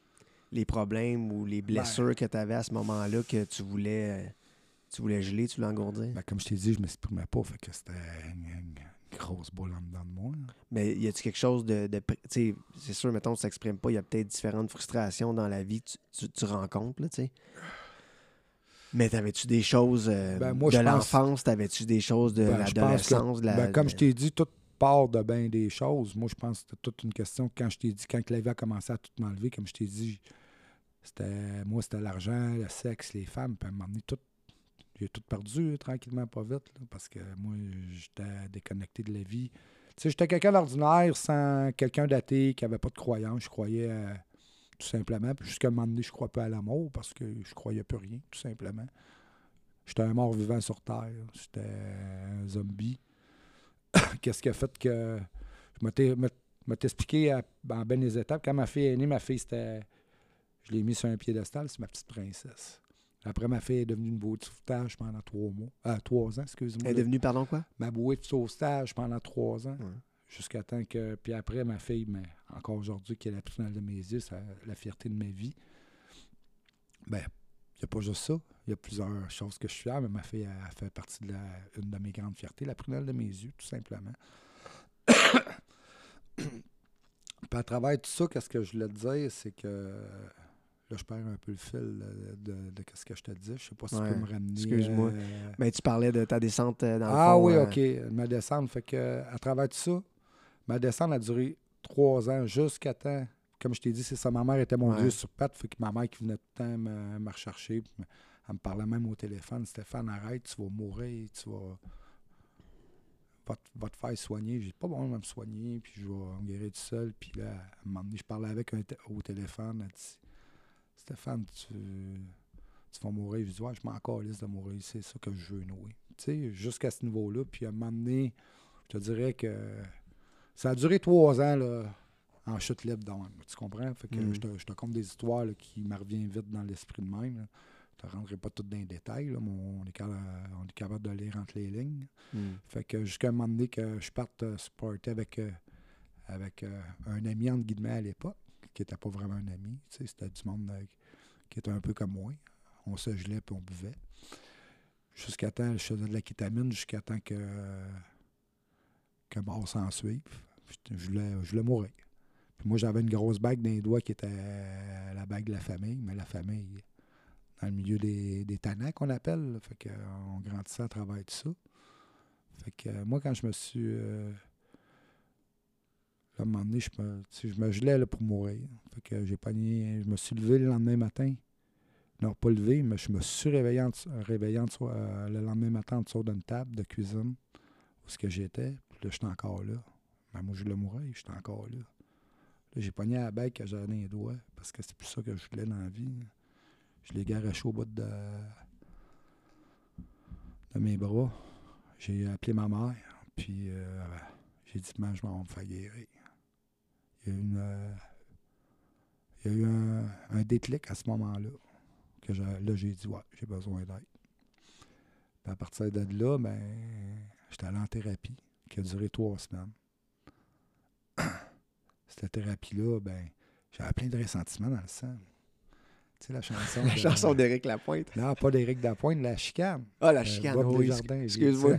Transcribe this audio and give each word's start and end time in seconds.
les 0.51 0.65
problèmes 0.65 1.31
ou 1.31 1.45
les 1.45 1.61
blessures 1.61 2.15
que 2.15 2.25
tu 2.25 2.37
avais 2.37 2.55
à 2.55 2.63
ce 2.63 2.73
moment-là 2.73 3.21
que 3.23 3.43
tu 3.45 3.63
voulais, 3.63 4.09
euh, 4.25 4.29
tu 4.93 5.01
voulais 5.01 5.21
geler, 5.21 5.47
tu 5.47 5.57
voulais 5.57 5.67
engourdir? 5.67 6.07
Ben, 6.13 6.21
comme 6.25 6.39
je 6.39 6.45
t'ai 6.45 6.55
dit, 6.55 6.73
je 6.73 6.79
m'exprimais 6.79 7.25
pas, 7.29 7.43
fait 7.43 7.57
que 7.57 7.71
c'était 7.71 7.91
une, 8.31 8.45
grosse 9.17 9.49
boule 9.51 9.71
en 9.73 9.81
dedans 9.81 10.03
de 10.05 10.21
moi. 10.21 10.31
là. 10.31 10.53
Mais 10.69 10.93
y 10.95 11.07
a-tu 11.07 11.23
quelque 11.23 11.37
chose 11.37 11.65
de. 11.65 11.87
de 11.87 12.01
c'est 12.29 12.53
sûr, 12.93 13.11
mettons, 13.11 13.33
tu 13.35 13.41
t'exprimes 13.41 13.77
pas, 13.77 13.89
il 13.89 13.95
y 13.95 13.97
a 13.97 14.03
peut-être 14.03 14.27
différentes 14.27 14.69
frustrations 14.69 15.33
dans 15.33 15.47
la 15.47 15.63
vie 15.63 15.81
que 15.81 15.89
tu, 15.91 15.97
tu- 16.11 16.29
tu 16.29 16.45
rencontres, 16.45 17.01
là, 17.01 17.09
tu 17.09 17.23
sais. 17.23 17.31
Mais 18.93 19.09
t'avais-tu 19.09 19.47
des 19.47 19.61
choses 19.61 20.07
euh, 20.11 20.37
Ben, 20.37 20.53
moi, 20.53 20.71
de 20.71 20.75
pense- 20.77 20.85
l'enfance, 20.85 21.43
t'avais-tu 21.43 21.85
des 21.85 21.99
choses 21.99 22.33
de 22.33 22.45
Ben, 22.45 22.53
que- 22.53 22.59
l'adolescence, 22.59 23.41
de 23.41 23.45
la. 23.47 23.55
Ben, 23.57 23.71
comme 23.71 23.89
je 23.89 23.95
t'ai 23.95 24.13
dit, 24.13 24.31
tout 24.31 24.45
part 24.77 25.09
de 25.09 25.21
bien 25.21 25.49
des 25.49 25.69
choses. 25.69 26.15
Moi, 26.15 26.29
je 26.29 26.35
pense 26.35 26.59
que 26.59 26.69
c'était 26.69 26.81
toute 26.81 27.03
une 27.03 27.13
question. 27.13 27.49
Quand 27.55 27.69
je 27.69 27.77
t'ai 27.77 27.93
dit, 27.93 28.05
quand 28.09 28.29
la 28.29 28.39
vie 28.39 28.49
a 28.49 28.55
commencé 28.55 28.93
à 28.93 28.97
tout 28.97 29.11
m'enlever, 29.19 29.49
comme 29.49 29.67
je 29.67 29.73
t'ai 29.73 29.85
dit, 29.85 30.19
c'était 31.03 31.63
moi, 31.65 31.81
c'était 31.81 31.99
l'argent, 31.99 32.53
le 32.55 32.67
sexe, 32.69 33.13
les 33.13 33.25
femmes. 33.25 33.55
Puis 33.57 33.67
à 33.67 33.69
un 33.69 33.73
moment 33.73 33.87
donné, 33.87 34.01
tout, 34.05 34.17
j'ai 34.99 35.09
tout 35.09 35.21
perdu 35.21 35.77
tranquillement, 35.77 36.27
pas 36.27 36.43
vite, 36.43 36.71
parce 36.89 37.07
que 37.07 37.19
moi, 37.37 37.55
j'étais 37.91 38.49
déconnecté 38.51 39.03
de 39.03 39.13
la 39.13 39.23
vie. 39.23 39.49
Tu 39.49 40.03
sais, 40.03 40.09
j'étais 40.09 40.27
quelqu'un 40.27 40.51
d'ordinaire 40.51 41.15
sans 41.15 41.71
quelqu'un 41.75 42.07
d'athée 42.07 42.53
qui 42.53 42.65
avait 42.65 42.77
pas 42.77 42.89
de 42.89 42.95
croyance. 42.95 43.43
Je 43.43 43.49
croyais 43.49 43.89
euh, 43.89 44.13
tout 44.77 44.87
simplement. 44.87 45.33
Puis 45.33 45.47
jusqu'à 45.47 45.69
un 45.69 45.71
moment 45.71 45.87
donné, 45.87 46.03
je 46.03 46.11
crois 46.11 46.27
pas 46.27 46.45
à 46.45 46.49
l'amour 46.49 46.91
parce 46.91 47.13
que 47.13 47.25
je 47.43 47.53
croyais 47.53 47.83
plus 47.83 47.97
rien, 47.97 48.19
tout 48.29 48.39
simplement. 48.39 48.85
J'étais 49.85 50.03
un 50.03 50.13
mort 50.13 50.33
vivant 50.33 50.61
sur 50.61 50.81
Terre. 50.81 51.09
J'étais 51.33 51.61
un 51.61 52.47
zombie. 52.47 52.99
Qu'est-ce 54.21 54.41
qui 54.41 54.49
a 54.49 54.53
fait 54.53 54.77
que 54.77 55.19
je 55.81 55.85
m'étais 55.85 56.87
expliqué 56.87 57.31
à- 57.31 57.43
en 57.69 57.85
bien 57.85 57.97
des 57.97 58.17
étapes. 58.17 58.41
Quand 58.43 58.53
ma 58.53 58.65
fille 58.67 58.85
est 58.87 58.97
née, 58.97 59.07
ma 59.07 59.19
fille, 59.19 59.39
c'était. 59.39 59.81
Je 60.63 60.73
l'ai 60.73 60.83
mis 60.83 60.95
sur 60.95 61.07
un 61.09 61.15
piédestal, 61.17 61.69
c'est 61.69 61.79
ma 61.79 61.87
petite 61.87 62.07
princesse. 62.07 62.81
Après, 63.23 63.47
ma 63.47 63.59
fille 63.61 63.79
est 63.79 63.85
devenue 63.85 64.09
une 64.09 64.17
bouée 64.17 64.37
de 64.37 64.45
sauvetage 64.45 64.95
pendant 64.97 65.21
trois 65.21 65.49
mois. 65.51 65.69
Euh, 65.87 65.97
trois 66.03 66.39
ans, 66.39 66.43
excuse-moi. 66.43 66.83
Elle 66.89 66.97
est 66.97 67.01
devenue, 67.01 67.19
pardon, 67.19 67.45
quoi? 67.45 67.65
Ma 67.79 67.89
bouée 67.91 68.15
de 68.17 68.23
sauvetage 68.23 68.93
pendant 68.93 69.19
trois 69.19 69.67
ans. 69.67 69.77
Ouais. 69.79 69.85
Jusqu'à 70.27 70.61
temps 70.63 70.83
que. 70.85 71.15
Puis 71.15 71.33
après, 71.33 71.63
ma 71.63 71.77
fille, 71.77 72.05
mais 72.07 72.23
encore 72.53 72.75
aujourd'hui, 72.75 73.15
qui 73.15 73.29
est 73.29 73.31
la 73.31 73.41
plus 73.41 73.57
de 73.57 73.79
mes 73.79 73.93
yeux, 73.95 74.19
c'est 74.19 74.35
la 74.65 74.75
fierté 74.75 75.07
de 75.09 75.15
ma 75.15 75.25
vie. 75.31 75.55
Ben, 77.07 77.21
n'y 77.81 77.85
a 77.85 77.87
pas 77.87 78.01
juste 78.01 78.23
ça. 78.23 78.33
Il 78.65 78.71
y 78.71 78.73
a 78.73 78.75
plusieurs 78.75 79.29
choses 79.29 79.57
que 79.57 79.67
je 79.67 79.73
suis 79.73 79.83
fier, 79.83 80.01
mais 80.01 80.07
ma 80.09 80.21
fille, 80.23 80.41
elle, 80.41 80.51
elle 80.65 80.71
fait 80.75 80.89
partie 80.89 81.23
de 81.25 81.31
la, 81.33 81.39
une 81.81 81.89
de 81.89 81.97
mes 81.99 82.11
grandes 82.11 82.37
fiertés, 82.37 82.65
la 82.65 82.75
prunelle 82.75 83.05
de 83.05 83.11
mes 83.13 83.23
yeux, 83.25 83.51
tout 83.57 83.65
simplement. 83.65 84.11
Puis 87.49 87.59
à 87.59 87.63
travers 87.63 87.99
tout 88.01 88.09
ça, 88.09 88.27
qu'est-ce 88.27 88.49
que 88.49 88.63
je 88.63 88.73
voulais 88.73 88.87
te 88.87 88.93
dire, 88.93 89.31
c'est 89.31 89.51
que. 89.51 89.93
Là, 90.89 90.95
je 90.95 91.03
perds 91.03 91.17
un 91.27 91.35
peu 91.35 91.51
le 91.51 91.57
fil 91.57 91.99
de, 92.37 92.53
de, 92.71 92.83
ce 92.93 93.03
que 93.03 93.13
je 93.13 93.21
te 93.21 93.31
dis. 93.31 93.53
Je 93.57 93.69
sais 93.69 93.75
pas 93.75 93.89
si 93.89 93.95
Ouais, 93.95 94.07
tu 94.07 94.13
peux 94.13 94.19
me 94.21 94.25
ramener. 94.25 94.53
excuse-moi. 94.53 95.09
euh, 95.09 95.51
Mais 95.59 95.69
tu 95.69 95.81
parlais 95.81 96.13
de 96.13 96.23
ta 96.23 96.39
descente 96.39 96.81
euh, 96.83 96.97
dans 96.97 97.07
le 97.07 97.13
ah 97.13 97.33
fond, 97.33 97.43
oui, 97.43 97.53
euh, 97.55 97.63
OK. 98.05 98.11
Ma 98.13 98.25
descente, 98.25 98.69
fait 98.69 98.81
que 98.83 99.21
à 99.29 99.37
travers 99.37 99.67
tout 99.67 99.75
ça, 99.77 100.01
ma 100.65 100.79
descente 100.79 101.11
a 101.11 101.19
duré 101.19 101.57
trois 101.81 102.29
ans 102.29 102.45
jusqu'à 102.45 102.93
temps. 102.93 103.27
Comme 103.59 103.73
je 103.73 103.81
t'ai 103.81 103.91
dit, 103.91 104.03
c'est 104.03 104.15
ça. 104.15 104.29
Ma 104.31 104.43
mère 104.43 104.59
était 104.59 104.77
mon 104.77 104.91
Ouais. 104.91 105.01
Dieu 105.01 105.09
sur 105.09 105.29
patte. 105.29 105.57
Fait 105.57 105.67
que 105.67 105.75
ma 105.79 105.91
mère 105.91 106.07
qui 106.09 106.23
venait 106.23 106.37
tout 106.37 106.43
le 106.53 106.57
temps 106.57 106.77
me, 106.77 107.19
me 107.19 107.31
rechercher. 107.31 107.83
Elle 108.47 108.53
me 108.53 108.59
parlait 108.59 108.85
même 108.85 109.05
au 109.07 109.15
téléphone. 109.15 109.65
Stéphane, 109.65 110.09
arrête, 110.09 110.43
tu 110.43 110.61
vas 110.61 110.69
mourir, 110.69 111.27
tu 111.33 111.49
vas. 111.49 111.77
Va, 113.47 113.55
te- 113.55 113.69
va 113.79 113.89
te 113.89 113.97
faire 113.97 114.17
soigner. 114.17 114.59
J'ai 114.61 114.73
pas 114.73 114.87
bon 114.87 115.09
de 115.09 115.17
me 115.17 115.23
soigner, 115.23 115.79
puis 115.79 115.93
je 115.95 116.07
vais 116.07 116.13
me 116.13 116.47
guérir 116.47 116.71
tout 116.71 116.79
seul. 116.79 117.13
Puis 117.19 117.31
là, 117.35 117.49
à 117.49 117.53
un 117.53 117.59
moment 117.85 118.03
donné, 118.03 118.17
je 118.17 118.23
parlais 118.23 118.49
avec 118.49 118.73
un 118.73 118.81
au 119.09 119.21
téléphone. 119.21 119.81
Elle 119.85 119.91
dit 119.95 120.17
Stéphane, 120.97 121.45
tu, 121.45 121.73
tu 122.91 122.99
vas 123.01 123.11
mourir. 123.11 123.45
Je 123.47 123.53
dis 123.53 123.61
Ouais, 123.61 123.73
je 123.73 123.81
m'en 123.83 123.97
calisse 123.99 124.39
de 124.41 124.45
mourir. 124.45 124.77
C'est 124.81 125.01
ça 125.01 125.17
que 125.19 125.31
je 125.33 125.55
veux, 125.55 125.63
Noé. 125.63 125.95
Tu 126.17 126.23
sais, 126.25 126.51
jusqu'à 126.53 126.91
ce 126.91 127.03
niveau-là. 127.05 127.43
Puis 127.45 127.65
à 127.65 127.69
un 127.69 127.71
moment 127.71 127.91
donné, 127.91 128.33
je 128.83 128.97
te 128.97 129.03
dirais 129.03 129.33
que 129.33 129.77
ça 130.55 130.71
a 130.71 130.75
duré 130.75 130.99
trois 130.99 131.39
ans, 131.39 131.55
là, 131.55 131.83
en 132.47 132.59
chute 132.59 132.83
libre 132.83 133.03
dans 133.03 133.27
Tu 133.47 133.55
comprends? 133.55 133.93
Fait 133.93 134.07
que 134.07 134.15
Mm. 134.15 134.33
je, 134.33 134.39
te, 134.39 134.57
je 134.57 134.65
te 134.65 134.73
conte 134.73 134.91
des 134.91 135.05
histoires 135.05 135.45
là, 135.45 135.53
qui 135.53 135.81
me 135.83 135.95
reviennent 135.95 136.27
vite 136.29 136.49
dans 136.49 136.63
l'esprit 136.63 137.01
de 137.01 137.07
même. 137.09 137.37
là. 137.37 137.47
Je 138.01 138.05
ne 138.07 138.11
rentrerai 138.11 138.37
pas 138.37 138.49
tout 138.51 138.61
dans 138.63 138.77
les 138.77 138.85
détails, 138.85 139.29
là, 139.29 139.39
mais 139.41 139.49
on 139.49 139.83
est, 139.85 139.91
capable, 139.91 140.19
on 140.61 140.65
est 140.65 140.71
capable 140.73 141.01
de 141.01 141.09
lire 141.11 141.35
entre 141.37 141.57
les 141.57 141.67
lignes. 141.67 142.05
hmm. 142.33 142.53
Fait 142.67 142.83
que 142.83 143.03
jusqu'à 143.03 143.29
un 143.29 143.31
moment 143.31 143.47
donné 143.47 143.67
que 143.67 143.99
je 143.99 144.11
parte 144.11 144.43
euh, 144.43 144.55
supporter 144.57 145.09
avec, 145.11 145.39
euh, 145.39 145.51
avec 146.27 146.61
euh, 146.63 146.81
un 147.07 147.25
ami 147.25 147.49
entre 147.49 147.63
guillemets 147.65 147.89
à 147.91 148.01
l'époque, 148.01 148.37
qui 148.73 148.81
n'était 148.83 148.97
pas 148.97 149.09
vraiment 149.09 149.33
un 149.33 149.47
ami. 149.47 149.79
C'était 149.89 150.29
du 150.29 150.41
monde 150.45 150.69
euh, 150.71 150.83
qui 151.49 151.57
était 151.59 151.71
un 151.71 151.81
peu 151.81 151.93
comme 151.95 152.11
moi. 152.11 152.31
On 152.85 152.95
se 152.97 153.15
gelait 153.17 153.41
puis 153.41 153.55
on 153.55 153.61
buvait. 153.61 153.95
Jusqu'à 155.15 155.49
temps, 155.49 155.73
je 155.73 155.79
faisais 155.83 156.05
de 156.07 156.13
la 156.13 156.21
kétamine 156.21 156.71
jusqu'à 156.71 157.01
temps 157.01 157.19
que, 157.19 157.35
que 159.29 159.39
mort 159.39 159.67
s'en 159.67 159.89
suive. 159.89 160.21
Je, 160.69 160.95
je 160.95 161.05
voulais, 161.07 161.31
je 161.41 161.49
voulais 161.49 161.63
mourir. 161.63 161.89
Puis 162.57 162.67
moi, 162.67 162.77
j'avais 162.77 163.01
une 163.01 163.09
grosse 163.09 163.39
bague 163.39 163.61
dans 163.61 163.69
les 163.69 163.81
doigts 163.81 164.01
qui 164.01 164.11
était 164.11 164.27
euh, 164.29 165.13
la 165.13 165.25
bague 165.25 165.45
de 165.45 165.53
la 165.53 165.59
famille, 165.59 166.01
mais 166.01 166.15
la 166.15 166.25
famille, 166.25 166.83
dans 167.61 167.67
le 167.67 167.73
milieu 167.73 167.97
des, 167.97 168.45
des 168.45 168.59
qu'on 168.93 169.09
appelle. 169.09 169.53
là. 169.53 169.59
Fait 169.59 169.75
que, 169.75 169.89
euh, 169.89 170.39
grandissait 170.45 170.83
à 170.83 170.87
travers 170.87 171.17
tout 171.17 171.33
ça. 171.33 171.49
Fait 172.63 172.71
que 172.71 172.89
euh, 172.89 173.05
moi, 173.05 173.19
quand 173.21 173.33
je 173.33 173.45
me 173.45 173.51
suis. 173.51 173.87
à 176.37 176.41
un 176.41 176.45
moment 176.45 176.65
donné, 176.65 176.79
je 176.79 176.89
me, 177.01 177.23
tu 177.29 177.49
je 177.49 177.59
me 177.59 177.71
gelais 177.71 177.97
là, 177.97 178.05
pour 178.05 178.21
mourir. 178.21 178.67
Fait 178.93 179.01
que 179.01 179.25
j'ai 179.25 179.37
pogné. 179.37 180.01
Je 180.03 180.09
me 180.09 180.17
suis 180.17 180.35
levé 180.35 180.59
le 180.59 180.65
lendemain 180.65 180.97
matin. 180.97 181.33
Non, 182.19 182.33
pas 182.33 182.49
levé, 182.49 182.81
mais 182.81 182.97
je 182.97 183.11
me 183.11 183.21
suis 183.21 183.49
réveillé, 183.49 183.79
euh, 183.79 185.27
le 185.29 185.39
lendemain 185.39 185.69
matin 185.69 185.97
en 185.97 186.01
dessous 186.01 186.23
d'une 186.23 186.41
table 186.41 186.75
de 186.75 186.81
cuisine 186.81 187.35
où 188.03 188.09
ce 188.09 188.17
que 188.17 188.27
j'étais. 188.27 188.75
Puis 188.89 188.99
là, 189.03 189.09
j'étais 189.11 189.25
encore 189.25 189.63
là. 189.63 189.83
Mais 190.33 190.41
moi, 190.41 190.55
je 190.55 190.63
voulais 190.63 190.75
mourir, 190.75 191.11
j'étais 191.13 191.31
encore 191.31 191.67
là. 191.67 191.77
J'ai 192.79 192.91
pogné 192.91 193.15
la 193.15 193.31
bague 193.31 193.53
que 193.53 193.65
j'avais 193.65 193.87
dans 193.87 194.29
les 194.29 194.37
parce 194.55 194.71
que 194.71 194.83
c'est 194.83 194.95
plus 194.95 195.07
ça 195.07 195.23
que 195.23 195.35
je 195.35 195.49
voulais 195.49 195.65
dans 195.65 195.79
la 195.79 195.89
vie. 195.89 196.27
Je 197.03 197.13
l'ai 197.13 197.25
garoché 197.25 197.67
au 197.67 197.71
bout 197.71 197.85
de, 197.85 198.07
de 200.75 200.79
mes 200.79 200.95
bras. 200.95 201.31
J'ai 201.97 202.27
appelé 202.27 202.53
ma 202.53 202.67
mère, 202.67 203.19
puis 203.35 203.69
euh, 203.69 204.05
j'ai 204.65 204.79
dit, 204.79 204.91
man, 204.99 205.15
je 205.15 205.25
m'en 205.25 205.37
vais 205.37 205.43
me 205.43 205.47
faire 205.47 205.65
guérir. 205.65 206.05
Il 207.25 207.33
y 207.33 207.57
a 207.57 207.59
euh, 207.59 207.95
il 209.43 209.51
y 209.51 209.55
a 209.55 209.57
eu 209.57 209.65
un, 209.65 210.05
un 210.29 210.43
déclic 210.43 210.91
à 210.91 210.95
ce 210.95 211.09
moment-là. 211.09 211.49
Que 212.21 212.33
là, 212.33 212.75
j'ai 212.75 212.93
dit, 212.93 213.07
ouais, 213.07 213.21
j'ai 213.39 213.47
besoin 213.47 213.85
d'aide. 213.85 214.05
À 215.45 215.55
partir 215.55 215.91
de 215.91 216.01
là, 216.13 216.37
ben, 216.37 216.59
j'étais 217.49 217.65
allé 217.65 217.77
en 217.77 217.87
thérapie, 217.87 218.35
qui 218.69 218.81
a 218.81 218.83
duré 218.83 219.09
trois 219.09 219.39
semaines. 219.39 219.71
Cette 222.19 222.31
thérapie-là, 222.31 222.99
ben, 222.99 223.27
j'avais 223.71 223.93
plein 223.93 224.07
de 224.07 224.17
ressentiments 224.17 224.69
dans 224.69 224.75
le 224.81 224.87
sang. 224.87 225.15
Tu 226.19 226.27
sais, 226.27 226.33
la 226.33 226.41
chanson. 226.41 226.83
La 226.83 226.93
de- 226.93 226.99
chanson 226.99 227.33
d'Éric 227.35 227.65
Lapointe. 227.65 228.15
Non, 228.15 228.33
pas 228.33 228.49
d'Éric 228.49 228.79
Dapointe, 228.79 229.21
la 229.21 229.37
chicane. 229.37 229.85
Ah, 230.01 230.11
la 230.11 230.21
Euh, 230.21 230.23
chicane. 230.23 230.55
Bob 230.55 230.65
oui, 230.75 230.87
excuse-moi. 231.23 231.77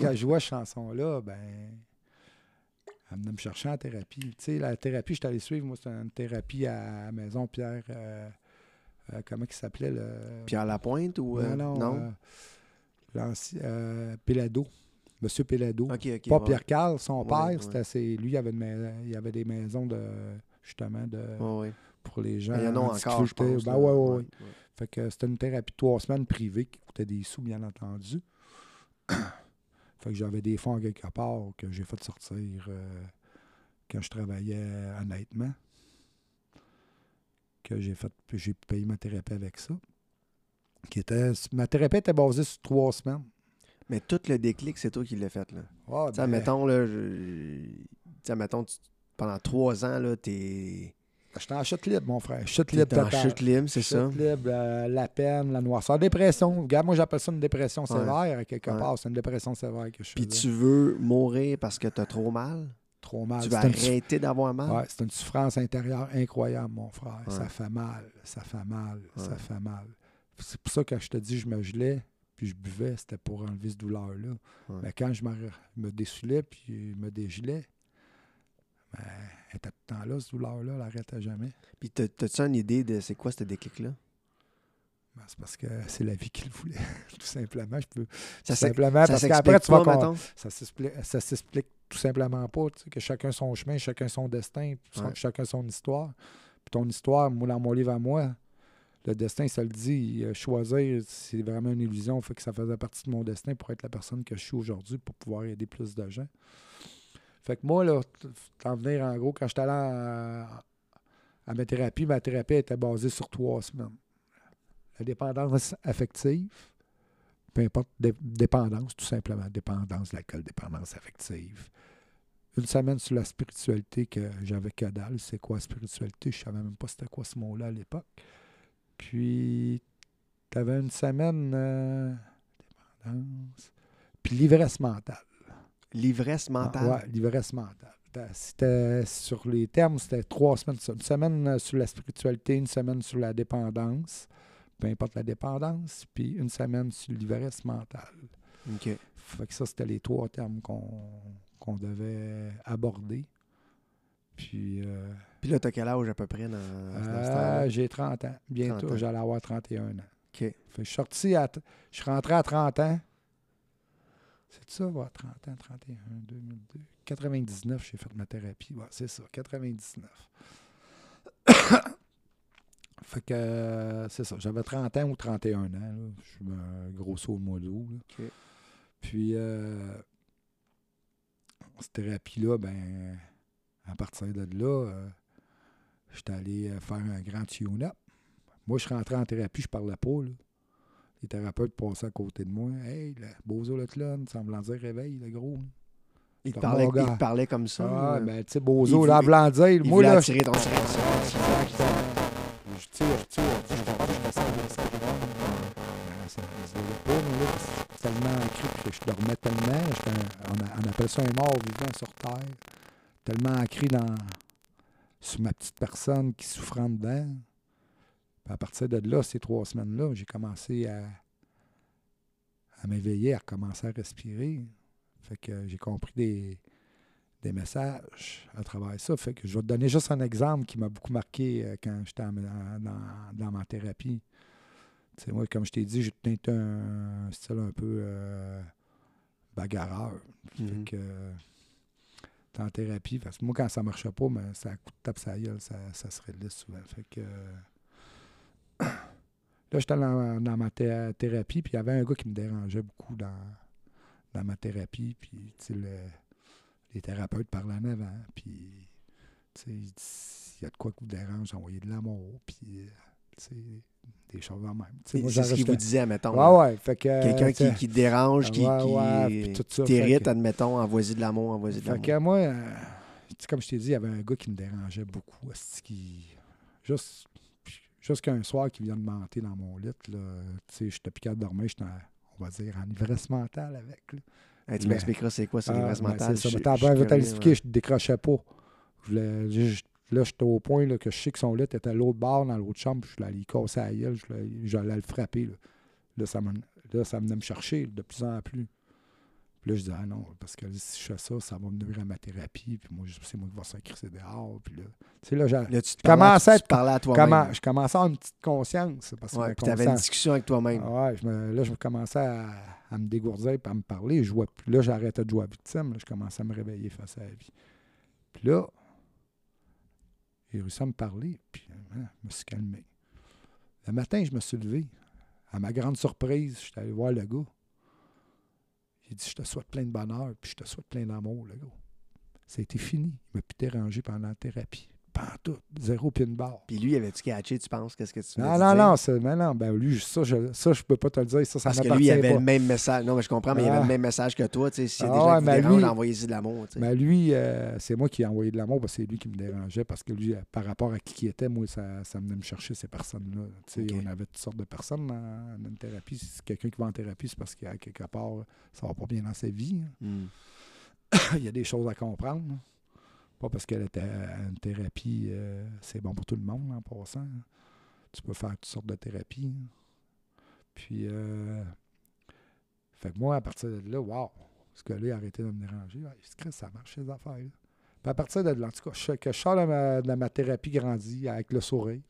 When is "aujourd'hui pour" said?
104.56-105.14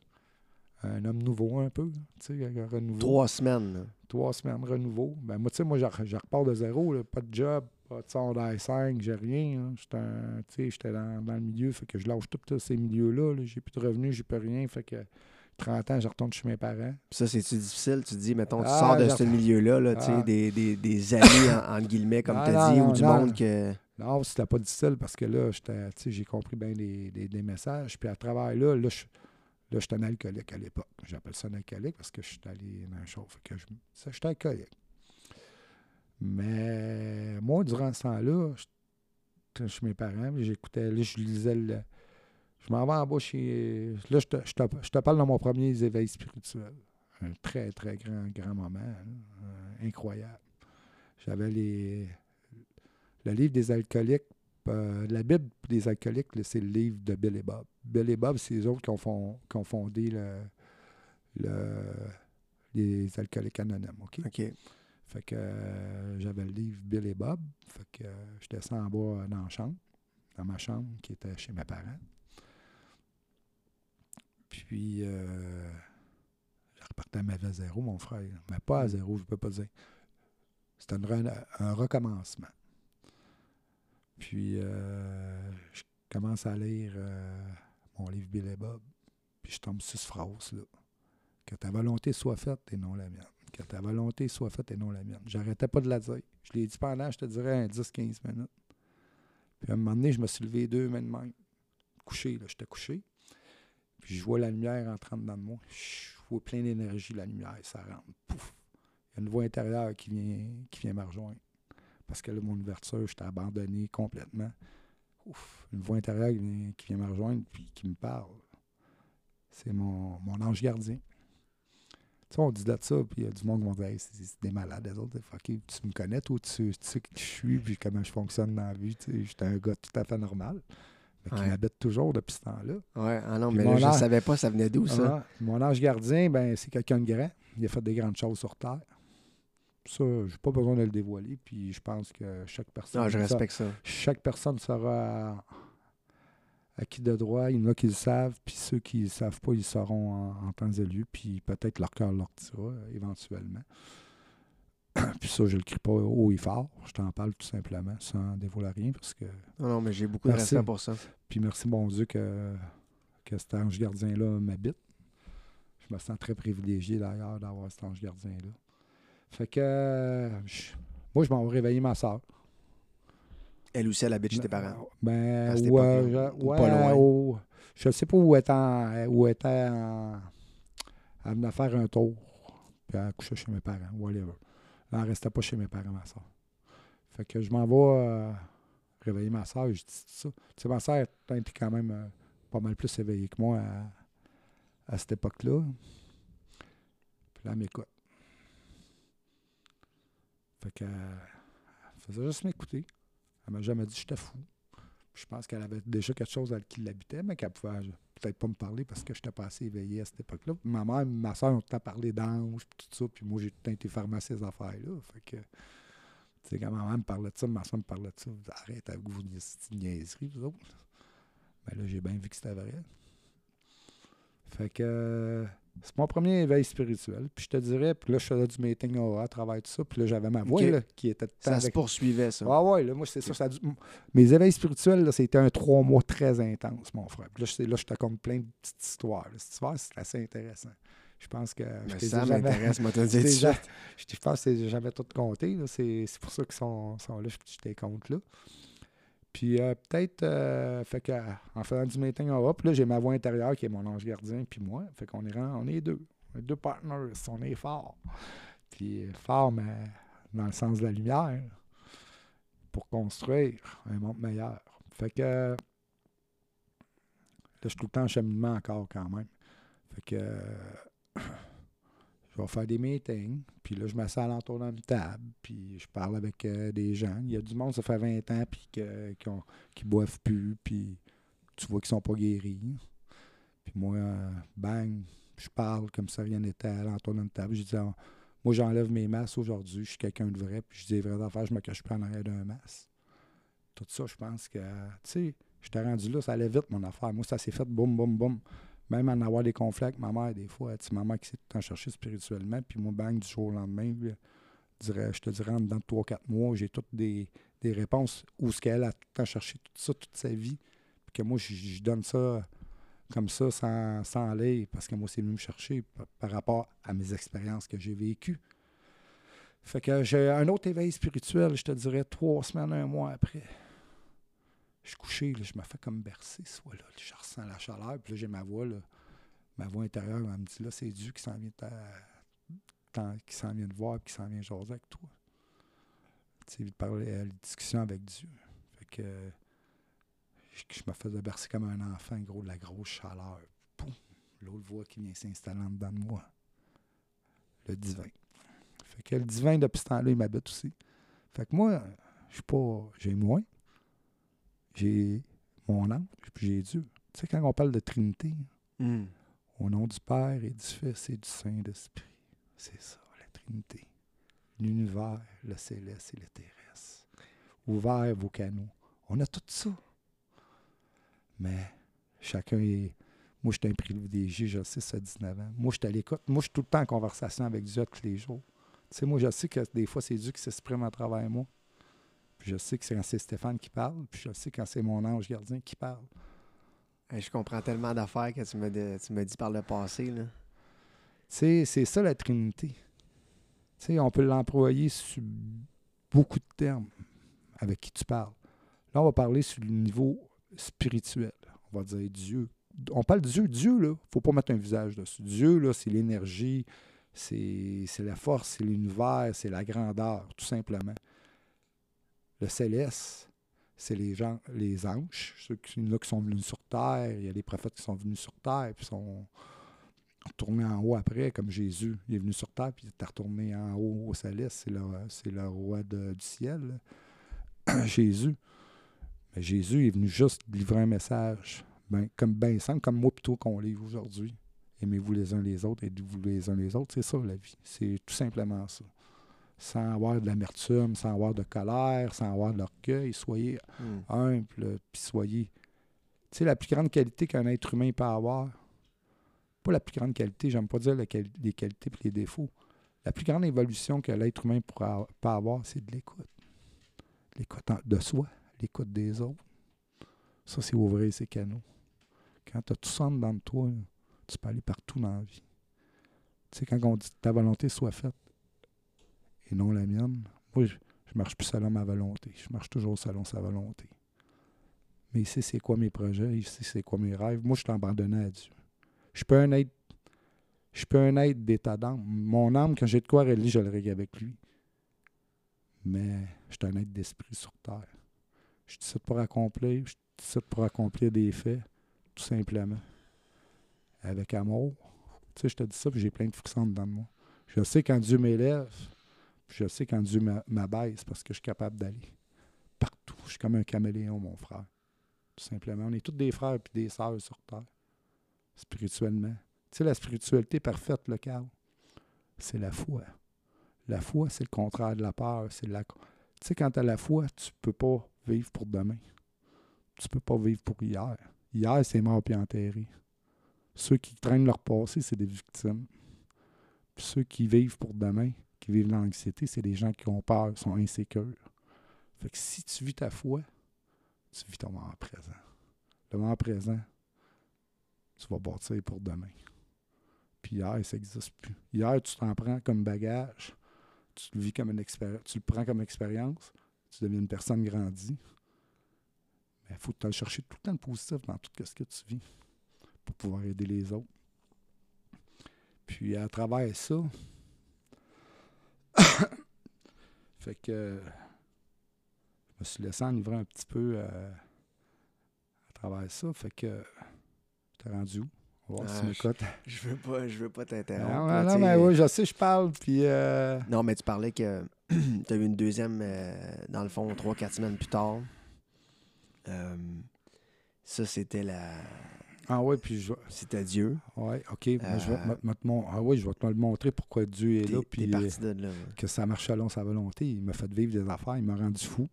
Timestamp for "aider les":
553.43-553.91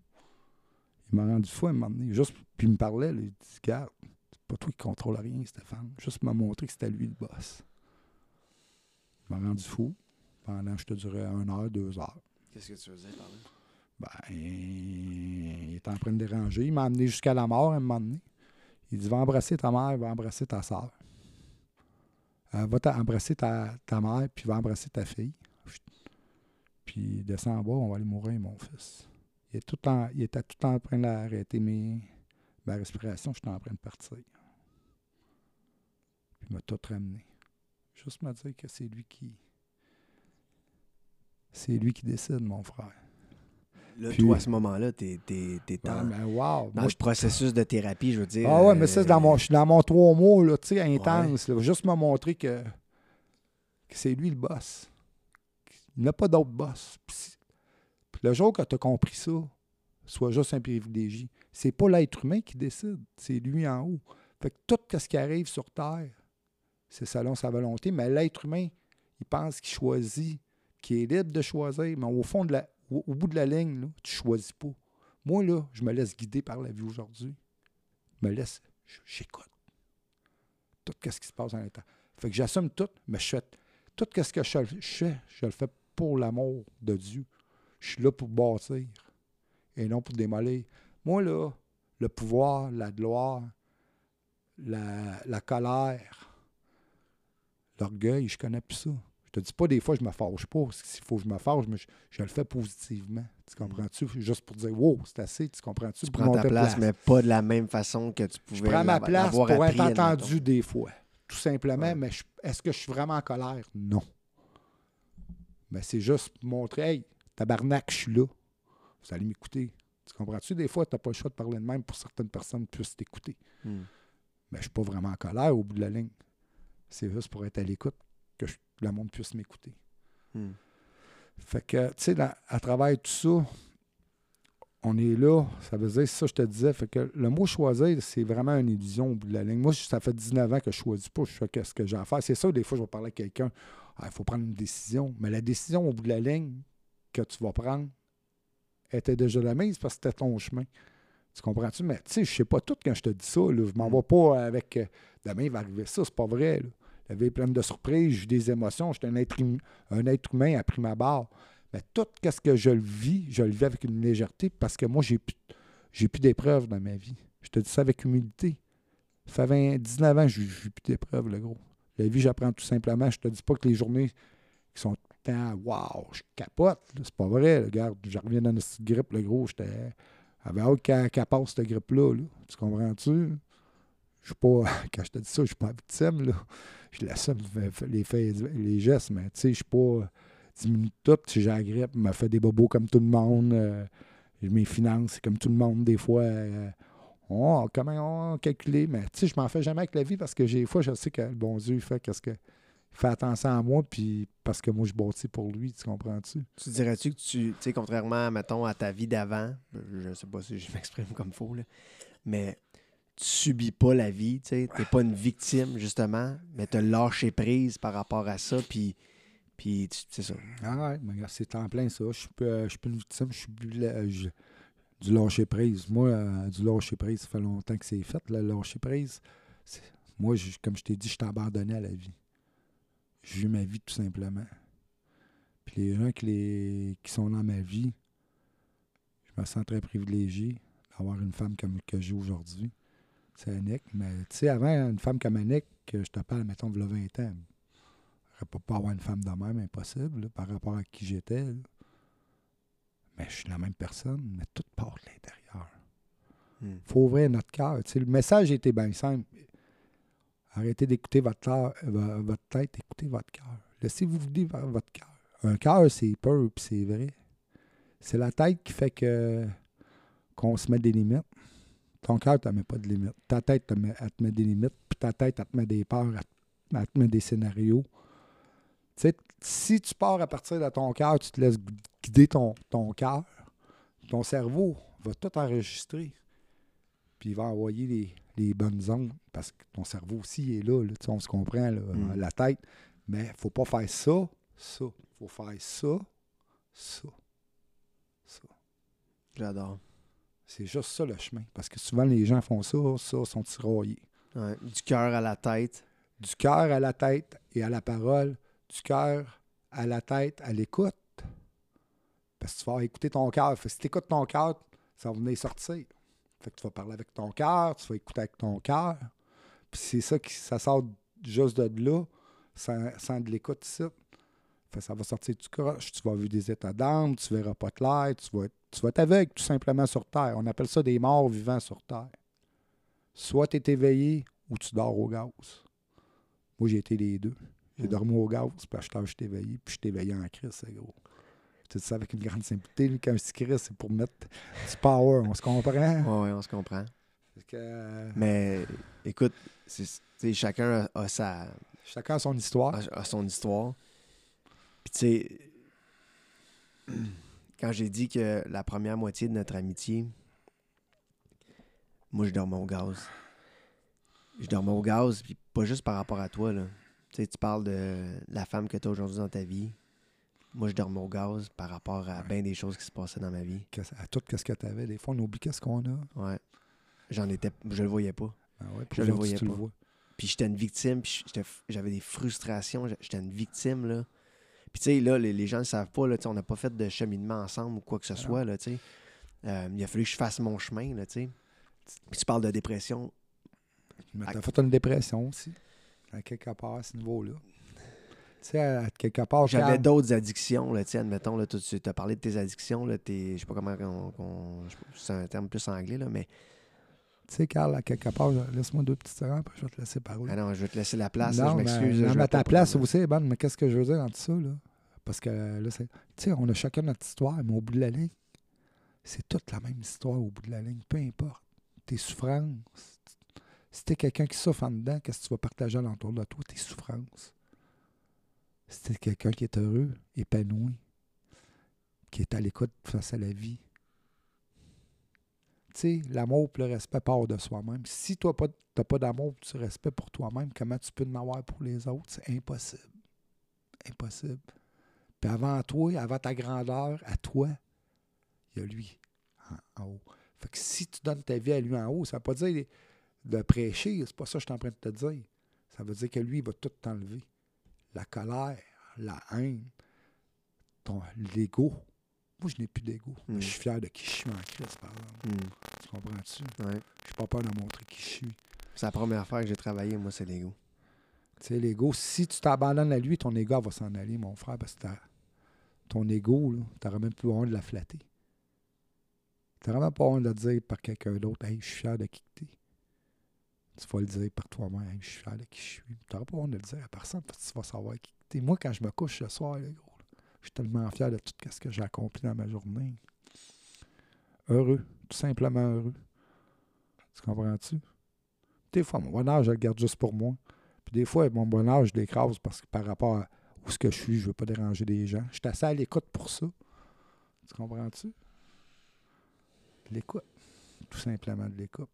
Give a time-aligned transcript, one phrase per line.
[1.12, 2.12] Il m'a rendu fou à un moment donné.
[2.12, 3.90] Juste, puis il me parlait, là, il dit Garde,
[4.32, 5.90] c'est pas toi qui contrôle rien, Stéphane.
[6.00, 7.62] Juste m'a montré que c'était lui le boss.
[9.30, 9.94] Il m'a rendu fou
[10.44, 12.18] pendant, je te dirais, une heure, deux heures.
[12.52, 13.34] Qu'est-ce que tu veux dire par là?
[14.00, 16.64] Ben, il était en train de déranger.
[16.66, 18.20] Il m'a amené jusqu'à la mort à un moment donné.
[18.94, 20.96] Il dit Va embrasser ta mère, va embrasser ta soeur.
[22.52, 25.32] va t'a- embrasser ta, ta mère, puis va embrasser ta fille.
[26.84, 29.08] Puis descends en bas, on va aller mourir, mon fils.
[29.52, 33.72] Il, est tout en, il était tout en train d'arrêter ma respiration, j'étais en train
[33.72, 34.18] de partir.
[36.38, 37.26] Puis il m'a tout ramené.
[37.94, 39.32] Juste me dire que c'est lui qui.
[41.50, 42.92] C'est lui qui décide, mon frère.
[43.98, 46.70] Là, Puis- toi, à ce moment-là, t'es es, Ah, dans, ben, wow!
[46.74, 48.48] dans Moi, le processus de thérapie, je veux dire.
[48.50, 50.56] Ah ouais, mais ça, c'est dans mon, euh, je suis dans mon trois mots, là,
[50.58, 51.48] tu sais, intense.
[51.48, 51.58] là.
[51.60, 52.62] Juste me montrer que,
[53.88, 54.90] que c'est lui le boss.
[55.96, 56.96] Il n'y a pas d'autre boss.
[57.06, 59.30] Puis le jour que tu as compris ça,
[60.06, 61.28] sois juste un privilégié.
[61.52, 64.00] C'est pas l'être humain qui décide, c'est lui en haut.
[64.42, 66.10] Fait que tout ce qui arrive sur Terre,
[66.88, 68.66] c'est selon sa volonté, mais l'être humain,
[69.20, 70.40] il pense qu'il choisit,
[70.82, 73.90] qu'il est libre de choisir, mais au fond de la, au, bout de la ligne,
[74.02, 74.72] tu choisis pas.
[75.24, 77.34] Moi, là, je me laisse guider par la vie aujourd'hui.
[78.22, 78.62] Me laisse,
[79.04, 79.48] j'écoute.
[80.84, 81.90] Tout ce qui se passe en l'intérieur.
[82.18, 83.44] Fait que j'assume tout, mais je fais
[83.96, 87.24] tout ce que je, fais, je le fais pour l'amour de Dieu.
[87.80, 88.86] Je suis là pour bâtir
[89.76, 90.64] et non pour démolir.
[91.04, 91.50] Moi, là,
[92.00, 93.42] le pouvoir, la gloire,
[94.58, 96.34] la, la colère,
[97.78, 98.90] l'orgueil, je connais plus ça.
[99.34, 100.64] Je te dis pas des fois je me fâche pas.
[100.70, 103.24] S'il faut que je me fâche, mais je, je le fais positivement.
[103.48, 104.06] Tu comprends-tu?
[104.20, 106.06] Juste pour dire Wow, c'est assez, tu comprends-tu?
[106.06, 108.84] Tu prends ta place, mais pas de la même façon que tu je pouvais prends
[108.84, 110.90] ma place pour être entendu des fois.
[111.26, 111.94] Tout simplement, Ouais.
[111.96, 113.66] mais je- est-ce que je suis vraiment en colère?
[113.74, 114.02] Non.
[115.70, 117.04] Mais c'est juste pour montrer, hey,
[117.34, 118.26] tabarnak, je suis là.
[118.26, 119.72] Vous allez m'écouter.
[120.06, 120.54] Tu comprends-tu?
[120.54, 122.66] Des fois, tu n'as pas le choix de parler de même pour que certaines personnes
[122.66, 123.36] puissent t'écouter.
[123.64, 123.80] Hmm.
[124.50, 126.10] Mais je ne suis pas vraiment en colère au bout de la ligne.
[126.88, 127.96] C'est juste pour être à l'écoute
[128.38, 129.72] que je- le monde puisse m'écouter.
[130.34, 130.52] Hmm.
[131.38, 133.46] Fait que, tu sais, à travers tout ça,
[134.84, 137.46] on est là, ça veut dire, c'est ça je te disais, fait que le mot
[137.46, 139.58] choisir, c'est vraiment une illusion au bout de la ligne.
[139.58, 142.04] Moi, ça fait 19 ans que je choisis pas, je fais qu'est-ce que j'ai à
[142.04, 142.22] faire.
[142.22, 143.50] C'est ça, des fois, je vais parler à quelqu'un,
[143.96, 145.14] Ah, il faut prendre une décision.
[145.20, 146.52] Mais la décision au bout de la ligne
[147.12, 147.88] que tu vas prendre
[148.92, 150.64] était déjà la mise parce que c'était ton chemin.
[151.32, 151.82] Tu comprends-tu?
[151.82, 153.40] Mais tu sais, je sais pas tout quand je te dis ça.
[153.40, 153.66] Là.
[153.66, 154.86] Je m'en vais pas avec euh,
[155.24, 156.60] demain il va arriver ça, c'est pas vrai.
[156.60, 156.68] Là.
[157.08, 159.58] La vie est pleine de surprises, j'ai des émotions, je suis un être, hum-
[159.90, 161.28] un être humain à prime abord.
[161.72, 165.02] Mais tout ce que je vis, je le vis avec une légèreté parce que moi,
[165.02, 165.34] j'ai plus,
[166.08, 167.16] plus d'épreuves dans ma vie.
[167.42, 168.56] Je te dis ça avec humilité.
[169.26, 171.58] Ça fait 20 19 ans je n'ai plus d'épreuves, le gros.
[171.98, 173.10] La vie, j'apprends tout simplement.
[173.10, 174.08] Je te dis pas que les journées
[174.74, 176.80] qui sont tout le temps, waouh, je capote.
[177.02, 177.64] C'est pas vrai.
[177.64, 179.46] Regarde, je reviens dans une grippe, le gros.
[179.56, 182.14] J'avais hâte qu'elle qu'elle passe cette grippe-là.
[182.14, 182.22] là.
[182.48, 183.32] Tu comprends-tu?
[184.24, 184.64] Je suis pas.
[184.94, 186.22] Quand je te dis ça, je suis pas victime.
[186.22, 186.34] Là.
[186.90, 187.38] Je l'assume
[187.88, 190.10] les, faits, les gestes, mais tu sais, je suis pas
[190.60, 191.16] 10 minutes tout.
[191.26, 193.52] Si j'ai la grippe, me fais des bobos comme tout le monde.
[193.52, 193.84] euh,
[194.42, 196.22] mes finances, comme tout le monde, des fois.
[196.22, 196.68] euh,
[197.30, 198.86] oh, comment on calculer?
[198.86, 200.94] Mais tu sais, je m'en fais jamais avec la vie parce que des fois, je
[200.94, 202.34] sais que le bon Dieu il fait qu'est-ce que.
[202.96, 206.44] Fait attention à moi, puis parce que moi, je bâtis pour lui, tu comprends-tu?
[206.54, 209.52] Tu dirais-tu que tu, tu sais, contrairement, mettons, à ta vie d'avant,
[209.92, 211.64] je sais pas si je m'exprime comme faux, là,
[212.24, 212.56] mais
[213.16, 217.78] tu subis pas la vie, tu t'es pas une victime, justement, mais tu lâché prise
[217.78, 218.96] par rapport à ça, puis,
[219.56, 220.34] puis c'est ça.
[220.62, 222.04] Ah ouais, c'est en plein ça.
[222.10, 223.52] Je suis euh, je suis plus une victime, je suis
[224.10, 224.28] je-
[225.00, 225.88] du lâcher prise.
[225.88, 229.20] Moi, euh, du lâcher prise, ça fait longtemps que c'est fait, le lâcher prise.
[230.18, 232.12] Moi, je- comme je t'ai dit, je t'ai abandonné à la vie.
[233.22, 234.46] J'ai eu ma vie tout simplement.
[235.64, 237.92] Puis les gens qui, les, qui sont dans ma vie,
[239.24, 240.56] je me sens très privilégié
[240.98, 242.70] d'avoir une femme comme que j'ai aujourd'hui.
[243.34, 243.82] C'est Annick.
[243.94, 247.18] Mais tu sais, avant, une femme comme Annick, que je te parle, mettons, de 20
[247.20, 247.34] ans,
[248.38, 251.44] je pas pas avoir une femme de même, impossible, là, par rapport à qui j'étais.
[253.16, 255.70] Mais je suis la même personne, mais tout part de l'intérieur.
[256.60, 256.78] Hmm.
[256.84, 257.82] faut ouvrir notre cœur.
[257.84, 259.24] Tu sais, le message était bien simple.
[260.52, 263.58] Arrêtez d'écouter votre, votre tête, écoutez votre cœur.
[263.82, 265.10] Laissez-vous guider vers votre cœur.
[265.42, 267.08] Un cœur, c'est peur, puis c'est vrai.
[268.00, 269.46] C'est la tête qui fait que
[270.36, 271.24] qu'on se met des limites.
[272.04, 273.14] Ton cœur, tu ne met pas de limites.
[273.26, 275.66] Ta tête, te met- elle te met des limites, puis ta tête, elle te met
[275.66, 277.82] des peurs, elle te- elle te met des scénarios.
[278.96, 282.28] Tu sais, si tu pars à partir de ton cœur, tu te laisses gu- guider
[282.28, 283.24] ton, ton cœur,
[284.08, 286.12] ton cerveau va tout enregistrer.
[287.18, 290.82] Puis il va envoyer les, les bonnes ondes parce que ton cerveau aussi est là,
[290.84, 292.14] là, tu sais, on se comprend, là, Mm.
[292.16, 292.58] la tête.
[293.08, 294.84] Mais faut pas faire ça, ça.
[295.18, 295.98] faut faire ça,
[296.74, 297.08] ça,
[298.26, 298.42] ça.
[299.34, 299.78] J'adore.
[300.46, 301.42] C'est juste ça le chemin.
[301.52, 304.02] Parce que souvent les gens font ça, ça, sont tiraillés.
[304.34, 305.84] Ouais, Du cœur à la tête.
[306.20, 308.36] Du cœur à la tête et à la parole,
[308.68, 309.40] du cœur
[309.70, 310.94] à la tête, à l'écoute.
[312.38, 313.56] Parce que tu vas écouter ton cœur.
[313.66, 314.54] Si tu écoutes ton cœur,
[314.96, 315.84] ça va venir sortir.
[316.40, 318.98] Fait que tu vas parler avec ton cœur, tu vas écouter avec ton cœur.
[319.70, 320.84] Puis c'est ça qui ça sort
[321.22, 322.04] juste de là,
[322.54, 323.82] sans, sans de l'écoute ici.
[324.80, 328.14] Ça va sortir du croche, tu vas vivre des états d'âme, tu verras pas clair,
[328.16, 330.34] tu vas, tu vas être aveugle tout simplement sur Terre.
[330.36, 332.08] On appelle ça des morts vivants sur Terre.
[333.12, 335.30] Soit tu es éveillé ou tu dors au gaz.
[336.58, 337.34] Moi, j'ai été les deux.
[337.78, 337.90] J'ai Mm.
[337.90, 340.72] dormi au gaz, puis à je suis éveillé, puis je suis éveillé en crise, c'est
[340.72, 340.94] gros.
[341.68, 342.88] Tu dis ça avec une grande simplicité.
[342.88, 345.72] lui, Quand je dis crise, c'est pour mettre du power, on se comprend?
[345.72, 346.84] Ouais, ouais, on se comprend.
[347.48, 348.64] Que, euh, Mais
[349.04, 349.32] écoute,
[350.32, 351.48] chacun a, a sa,
[351.84, 352.74] chacun a son histoire.
[352.76, 353.74] a, a son histoire.
[354.84, 355.38] Puis tu sais,
[357.60, 360.06] quand j'ai dit que la première moitié de notre amitié,
[362.12, 363.08] moi, je dormais au gaz.
[364.38, 366.66] Je dormais au gaz, puis pas juste par rapport à toi, là.
[367.10, 369.72] Tu sais, tu parles de la femme que tu as aujourd'hui dans ta vie.
[370.52, 373.30] Moi, je dormais au gaz par rapport à bien des choses qui se passaient dans
[373.30, 373.60] ma vie.
[373.98, 375.98] À tout ce que tu avais, des fois, on oublie qu'est-ce qu'on a.
[376.14, 376.38] Ouais.
[377.10, 377.50] J'en étais...
[377.68, 378.32] Je le voyais pas.
[378.60, 379.46] Ah ouais, Je le voyais pas.
[379.46, 379.70] le vois?
[380.16, 381.24] Puis j'étais une victime, puis
[381.68, 384.04] j'avais des frustrations, j'étais une victime, là.
[384.74, 386.76] Puis tu sais, là, les, les gens ne savent pas, là, on n'a pas fait
[386.76, 388.78] de cheminement ensemble ou quoi que ce Ah soit, là, tu sais.
[389.46, 391.30] Euh, il a fallu que je fasse mon chemin, là, tu sais.
[392.10, 393.12] Puis tu parles de dépression.
[394.12, 395.52] Mais t'as fait une dépression aussi,
[396.12, 397.34] à quelque part, à ce niveau-là.
[398.42, 401.94] Tu sais, à quelque part, J'avais d'autres addictions, là, tu sais, admettons, là, tu as
[401.94, 403.76] parlé de tes addictions, là, t'es- je sais pas comment,
[404.18, 404.64] on,
[404.96, 406.26] c'est un terme plus anglais, là, mais
[407.26, 410.00] Tu sais, Carl, à quelque part, laisse-moi deux petites secondes, après je vais te laisser
[410.00, 410.30] parler.
[410.30, 412.00] ah non, je vais te laisser la place, là, non, je mais, m'excuse.
[412.00, 414.08] là, non, je mais ta place aussi, bonne, mais qu'est-ce que je veux dire dans
[414.10, 414.54] tout ça, là?
[415.04, 415.86] Parce que là, c'est.
[416.16, 418.10] Tu sais, on a chacun notre histoire, mais au bout de la ligne,
[419.02, 421.42] c'est toute la même histoire au bout de la ligne, peu importe.
[421.86, 423.00] Tes souffrances.
[423.70, 426.42] Si t'es quelqu'un qui souffre en dedans, qu'est-ce que tu vas partager alentour de toi?
[426.48, 427.34] Tes souffrances.
[428.68, 430.72] Si t'es quelqu'un qui est heureux, épanoui,
[432.10, 433.58] qui est à l'écoute face à la vie.
[436.10, 437.84] L'amour et le respect part de soi-même.
[437.84, 438.46] Si toi, tu
[438.76, 441.88] n'as pas d'amour et du respect pour toi-même, comment tu peux en avoir pour les
[441.88, 442.06] autres?
[442.08, 442.82] C'est impossible.
[443.88, 444.38] Impossible.
[445.20, 447.48] Puis avant toi, avant ta grandeur, à toi,
[448.54, 448.98] il y a lui
[449.50, 450.00] en, en haut.
[450.40, 452.34] Fait que si tu donnes ta vie à lui en haut, ça ne veut pas
[452.34, 452.66] dire
[453.24, 455.24] de prêcher, c'est pas ça que je suis en train de te dire.
[455.76, 457.24] Ça veut dire que lui, il va tout t'enlever.
[457.94, 458.58] La colère,
[458.96, 459.64] la haine,
[460.84, 461.02] ton
[461.34, 461.72] l'ego.
[462.40, 463.14] Moi, je n'ai plus d'ego.
[463.28, 463.40] Mm.
[463.40, 465.28] Je suis fier de qui je suis en Christ, par exemple.
[465.28, 465.50] Hmm,
[465.82, 466.42] Tu comprends-tu?
[466.42, 466.72] ouais.
[466.72, 468.34] Je n'ai pas peur de montrer qui je suis.
[468.74, 470.52] C'est la première affaire que j'ai travaillé, moi, c'est l'ego.
[471.40, 474.58] Tu sais, l'ego, si tu t'abandonnes à lui, ton ego va s'en aller, mon frère,
[474.58, 474.88] parce que
[475.88, 477.98] ton ego, tu n'auras même plus honte de la flatter.
[479.60, 481.96] Tu n'auras même pas honte de le dire par quelqu'un d'autre, hey, je suis fier
[481.98, 482.48] de qui tu es.
[483.80, 485.82] Tu vas le dire par toi-même, hey, je suis fier de qui je suis.
[486.08, 488.12] Tu n'auras pas honte de le dire à personne parce que tu vas savoir qui
[488.28, 488.40] tu es.
[488.40, 489.92] Moi, quand je me couche ce soir, là, gros,
[490.44, 492.94] je suis tellement fier de tout ce que j'ai accompli dans ma journée.
[494.48, 495.94] Heureux, tout simplement heureux.
[497.14, 497.80] Tu comprends-tu?
[498.70, 500.36] Des fois, mon bonheur, je le garde juste pour moi.
[500.84, 503.28] Puis des fois, mon bonheur, je l'écrase parce que par rapport à
[503.64, 505.24] où ce que je suis, je veux pas déranger des gens.
[505.30, 506.46] Je suis assez à l'écoute pour ça.
[507.48, 508.12] Tu comprends-tu?
[509.90, 510.24] L'écoute.
[510.90, 511.88] Tout simplement de l'écoute.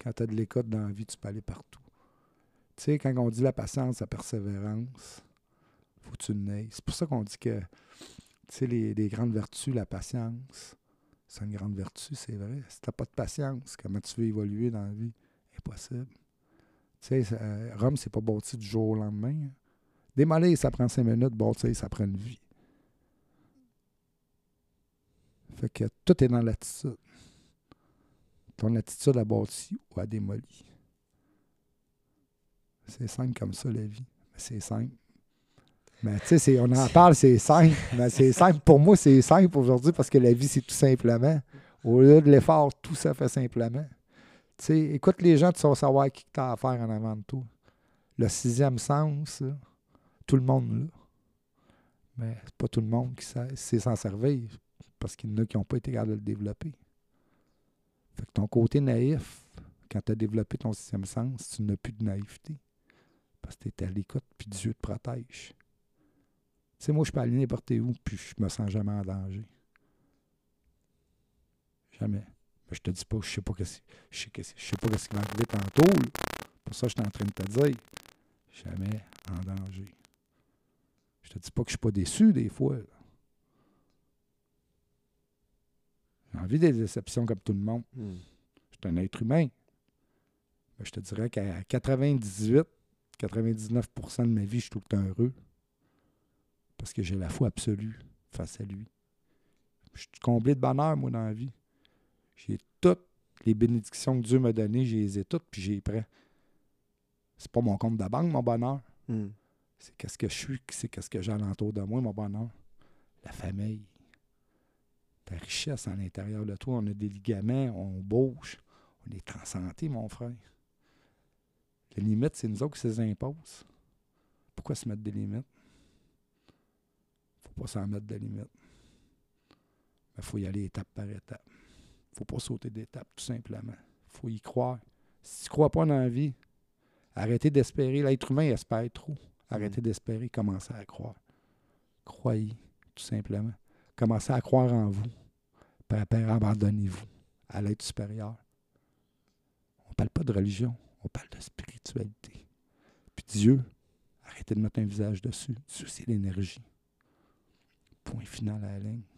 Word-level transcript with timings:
Quand 0.00 0.12
tu 0.12 0.22
as 0.22 0.26
de 0.26 0.34
l'écoute 0.34 0.68
dans 0.68 0.86
la 0.86 0.92
vie, 0.92 1.06
tu 1.06 1.16
peux 1.16 1.26
aller 1.26 1.40
partout. 1.40 1.80
Tu 2.76 2.84
sais, 2.84 2.98
quand 2.98 3.12
on 3.16 3.30
dit 3.30 3.42
la 3.42 3.52
patience, 3.52 3.98
la 3.98 4.06
persévérance, 4.06 5.24
faut 6.06 6.12
que 6.12 6.24
tu 6.24 6.34
l'aies. 6.34 6.68
C'est 6.70 6.84
pour 6.84 6.94
ça 6.94 7.06
qu'on 7.06 7.22
dit 7.22 7.38
que, 7.38 7.60
les, 8.60 9.08
grandes 9.08 9.32
vertus, 9.32 9.74
la 9.74 9.86
patience, 9.86 10.76
c'est 11.26 11.44
une 11.44 11.52
grande 11.52 11.74
vertu, 11.74 12.14
c'est 12.14 12.36
vrai. 12.36 12.62
Si 12.68 12.80
tu 12.80 12.88
n'as 12.88 12.92
pas 12.92 13.04
de 13.04 13.10
patience, 13.10 13.76
comment 13.76 14.00
tu 14.00 14.20
veux 14.20 14.26
évoluer 14.26 14.70
dans 14.70 14.82
la 14.82 14.92
vie? 14.92 15.12
Impossible. 15.58 16.06
Tu 17.00 17.24
sais, 17.24 17.38
euh, 17.40 17.74
Rome, 17.76 17.96
c'est 17.96 18.10
pas 18.10 18.20
bâti 18.20 18.56
du 18.56 18.66
jour 18.66 18.90
au 18.90 18.94
lendemain. 18.94 19.34
hein. 19.34 19.50
Démolir, 20.14 20.56
ça 20.56 20.70
prend 20.70 20.88
cinq 20.88 21.04
minutes. 21.04 21.34
Bâtir, 21.34 21.74
ça 21.74 21.88
prend 21.88 22.04
une 22.04 22.16
vie. 22.16 22.40
Fait 25.56 25.68
que 25.68 25.84
tout 26.04 26.22
est 26.22 26.28
dans 26.28 26.42
l'attitude. 26.42 26.96
Ton 28.56 28.74
attitude 28.76 29.16
à 29.16 29.24
bâtir 29.24 29.78
ou 29.94 30.00
à 30.00 30.06
démolir. 30.06 30.42
C'est 32.86 33.08
simple 33.08 33.38
comme 33.38 33.52
ça, 33.52 33.70
la 33.70 33.84
vie. 33.86 34.04
C'est 34.36 34.60
simple. 34.60 34.94
Mais 36.02 36.18
tu 36.20 36.38
sais, 36.38 36.60
on 36.60 36.70
en 36.72 36.88
parle, 36.88 37.14
c'est 37.14 37.38
simple. 37.38 37.74
Mais 37.96 38.10
c'est 38.10 38.32
simple. 38.32 38.60
Pour 38.64 38.78
moi, 38.78 38.96
c'est 38.96 39.22
simple 39.22 39.56
aujourd'hui 39.58 39.92
parce 39.92 40.10
que 40.10 40.18
la 40.18 40.32
vie, 40.32 40.48
c'est 40.48 40.60
tout 40.60 40.74
simplement. 40.74 41.40
Au 41.82 42.00
lieu 42.00 42.20
de 42.20 42.30
l'effort, 42.30 42.72
tout 42.82 42.94
ça 42.94 43.14
fait 43.14 43.28
simplement. 43.28 43.86
Tu 44.58 44.64
sais, 44.64 44.80
écoute 44.80 45.20
les 45.20 45.36
gens, 45.36 45.52
tu 45.52 45.66
vas 45.66 45.74
savoir 45.74 46.10
qui 46.10 46.24
tu 46.32 46.40
as 46.40 46.52
affaire 46.52 46.80
en 46.80 46.90
avant 46.90 47.16
de 47.16 47.22
toi. 47.22 47.42
Le 48.18 48.28
sixième 48.28 48.78
sens, 48.78 49.42
tout 50.26 50.36
le 50.36 50.42
monde 50.42 50.80
là. 50.80 50.86
Mais 52.18 52.36
c'est 52.44 52.54
pas 52.54 52.68
tout 52.68 52.80
le 52.80 52.86
monde 52.86 53.14
qui 53.14 53.24
sait, 53.24 53.54
sait 53.54 53.78
s'en 53.78 53.94
servir. 53.94 54.40
Parce 54.98 55.14
qu'il 55.14 55.30
y 55.30 55.34
en 55.34 55.42
a 55.42 55.46
qui 55.46 55.56
n'ont 55.56 55.64
pas 55.64 55.76
été 55.76 55.92
capables 55.92 56.12
de 56.12 56.16
le 56.16 56.20
développer. 56.20 56.72
Fait 58.14 58.24
que 58.24 58.32
ton 58.32 58.46
côté 58.46 58.80
naïf, 58.80 59.44
quand 59.90 60.00
tu 60.04 60.12
as 60.12 60.14
développé 60.14 60.56
ton 60.56 60.72
sixième 60.72 61.04
sens, 61.04 61.50
tu 61.50 61.62
n'as 61.62 61.76
plus 61.76 61.92
de 61.92 62.04
naïveté. 62.04 62.56
Parce 63.42 63.56
que 63.56 63.68
tu 63.68 63.84
es 63.84 63.86
à 63.86 63.90
l'écoute, 63.90 64.24
puis 64.38 64.48
Dieu 64.48 64.72
te 64.72 64.80
protège. 64.80 65.52
Sais, 66.86 66.92
moi, 66.92 67.04
je 67.04 67.10
peux 67.10 67.18
aller 67.18 67.36
n'importe 67.36 67.72
où, 67.72 67.92
puis 68.04 68.16
je 68.16 68.40
me 68.40 68.48
sens 68.48 68.70
jamais 68.70 68.92
en 68.92 69.02
danger. 69.02 69.42
Jamais. 71.98 72.22
Mais 72.70 72.76
je 72.76 72.80
te 72.80 72.92
dis 72.92 73.04
pas, 73.04 73.18
je 73.24 73.28
sais 73.28 73.40
pas 73.42 73.54
qu'est-ce 73.54 73.80
je 74.08 74.18
sais, 74.20 74.30
que- 74.30 74.42
je 74.44 74.64
sais 74.64 74.76
pas 74.76 74.96
ce 74.96 75.08
qui 75.08 75.16
va 75.16 75.22
arriver 75.22 75.46
tantôt. 75.46 75.82
là. 75.82 76.10
Pour 76.64 76.76
ça, 76.76 76.86
je 76.86 76.92
suis 76.92 77.04
en 77.04 77.10
train 77.10 77.24
de 77.24 77.32
te 77.32 77.42
dire. 77.42 77.76
Jamais 78.52 79.00
en 79.32 79.40
danger. 79.40 79.92
Je 81.24 81.30
te 81.30 81.40
dis 81.40 81.50
pas 81.50 81.64
que 81.64 81.70
je 81.70 81.72
suis 81.72 81.78
pas 81.78 81.90
déçu 81.90 82.32
des 82.32 82.48
fois. 82.48 82.76
J'ai 86.32 86.38
envie 86.38 86.60
des 86.60 86.72
déceptions 86.72 87.26
comme 87.26 87.40
tout 87.40 87.52
le 87.52 87.58
monde. 87.58 87.82
Hmm. 87.96 88.14
Je 88.70 88.76
suis 88.76 88.96
un 88.96 88.96
être 88.98 89.22
humain. 89.22 89.48
Mais 90.78 90.84
je 90.84 90.92
te 90.92 91.00
dirais 91.00 91.30
qu'à 91.30 91.64
98, 91.64 92.64
99% 93.18 94.22
de 94.22 94.30
ma 94.30 94.44
vie, 94.44 94.58
je 94.58 94.66
suis 94.66 94.70
tout 94.70 94.82
le 94.88 94.96
temps 94.96 95.02
heureux. 95.02 95.32
Parce 96.78 96.92
que 96.92 97.02
j'ai 97.02 97.16
la 97.16 97.28
foi 97.28 97.48
absolue 97.48 97.98
face 98.30 98.60
à 98.60 98.64
lui. 98.64 98.86
Je 99.94 100.02
suis 100.02 100.10
comblé 100.22 100.54
de 100.54 100.60
bonheur, 100.60 100.96
moi, 100.96 101.10
dans 101.10 101.24
la 101.24 101.32
vie. 101.32 101.50
J'ai 102.36 102.58
toutes 102.80 103.06
les 103.44 103.54
bénédictions 103.54 104.20
que 104.20 104.26
Dieu 104.26 104.38
m'a 104.38 104.52
données, 104.52 104.84
je 104.84 104.96
les 104.96 105.18
ai 105.18 105.24
toutes, 105.24 105.44
puis 105.50 105.62
j'ai 105.62 105.80
prêt. 105.80 106.06
C'est 107.38 107.50
pas 107.50 107.60
mon 107.60 107.76
compte 107.76 107.96
de 107.96 108.04
banque, 108.04 108.30
mon 108.30 108.42
bonheur. 108.42 108.80
Hmm. 109.08 109.28
C'est 109.78 109.96
qu'est-ce 109.96 110.18
que 110.18 110.28
je 110.28 110.34
suis, 110.34 110.60
c'est 110.70 110.88
qu'est-ce 110.88 111.10
que 111.10 111.20
j'ai 111.20 111.32
alentour 111.32 111.72
de 111.72 111.82
moi, 111.82 112.00
mon 112.00 112.12
bonheur. 112.12 112.48
La 113.24 113.32
famille. 113.32 113.84
Ta 115.24 115.36
richesse 115.36 115.88
à 115.88 115.96
l'intérieur 115.96 116.46
de 116.46 116.56
toi. 116.56 116.76
On 116.76 116.86
a 116.86 116.94
des 116.94 117.08
ligaments, 117.08 117.72
on 117.74 118.00
bouge. 118.00 118.58
On 119.06 119.14
est 119.14 119.36
en 119.36 119.44
santé, 119.44 119.88
mon 119.88 120.08
frère. 120.08 120.32
Les 121.96 122.02
limites, 122.02 122.36
c'est 122.36 122.48
nous 122.48 122.62
autres 122.62 122.74
qui 122.74 122.80
se 122.80 122.88
les 122.88 123.00
imposent. 123.00 123.64
Pourquoi 124.54 124.74
se 124.74 124.88
mettre 124.88 125.02
des 125.02 125.10
limites? 125.10 125.46
Faut 127.56 127.62
pas 127.62 127.68
s'en 127.68 127.86
mettre 127.86 128.06
de 128.06 128.16
limites. 128.16 128.50
Il 130.16 130.22
faut 130.22 130.38
y 130.38 130.46
aller 130.46 130.64
étape 130.64 130.88
par 130.94 131.08
étape. 131.08 131.42
faut 132.12 132.24
pas 132.24 132.38
sauter 132.38 132.70
d'étape, 132.70 133.08
tout 133.14 133.24
simplement. 133.24 133.74
faut 134.08 134.28
y 134.28 134.40
croire. 134.40 134.78
Si 135.22 135.44
tu 135.44 135.50
crois 135.50 135.70
pas 135.70 135.84
dans 135.84 135.98
la 135.98 136.08
vie, 136.08 136.32
arrêtez 137.14 137.50
d'espérer. 137.50 138.02
L'être 138.02 138.30
humain 138.30 138.44
espère 138.44 138.90
trop. 138.92 139.14
Arrêtez 139.50 139.80
d'espérer, 139.80 140.28
commencez 140.28 140.74
à 140.74 140.84
croire. 140.84 141.14
Croyez, 142.04 142.56
tout 142.94 143.02
simplement. 143.02 143.52
Commencez 143.94 144.32
à 144.32 144.40
croire 144.40 144.72
en 144.72 144.88
vous. 144.88 145.10
Après, 145.88 146.24
abandonnez-vous 146.24 147.06
à 147.48 147.62
l'aide 147.62 147.80
supérieure. 147.80 148.36
On 149.88 149.94
parle 149.94 150.10
pas 150.10 150.24
de 150.24 150.32
religion, 150.32 150.74
on 151.02 151.08
parle 151.08 151.28
de 151.30 151.40
spiritualité. 151.40 152.46
Puis 153.14 153.24
Dieu, 153.28 153.62
arrêtez 154.24 154.54
de 154.54 154.60
mettre 154.60 154.80
un 154.80 154.84
visage 154.84 155.22
dessus. 155.22 155.54
Dieu, 155.68 155.86
c'est 155.86 156.06
l'énergie. 156.06 156.60
Point 158.06 158.24
final 158.24 158.64
à 158.64 158.78
la. 158.78 159.15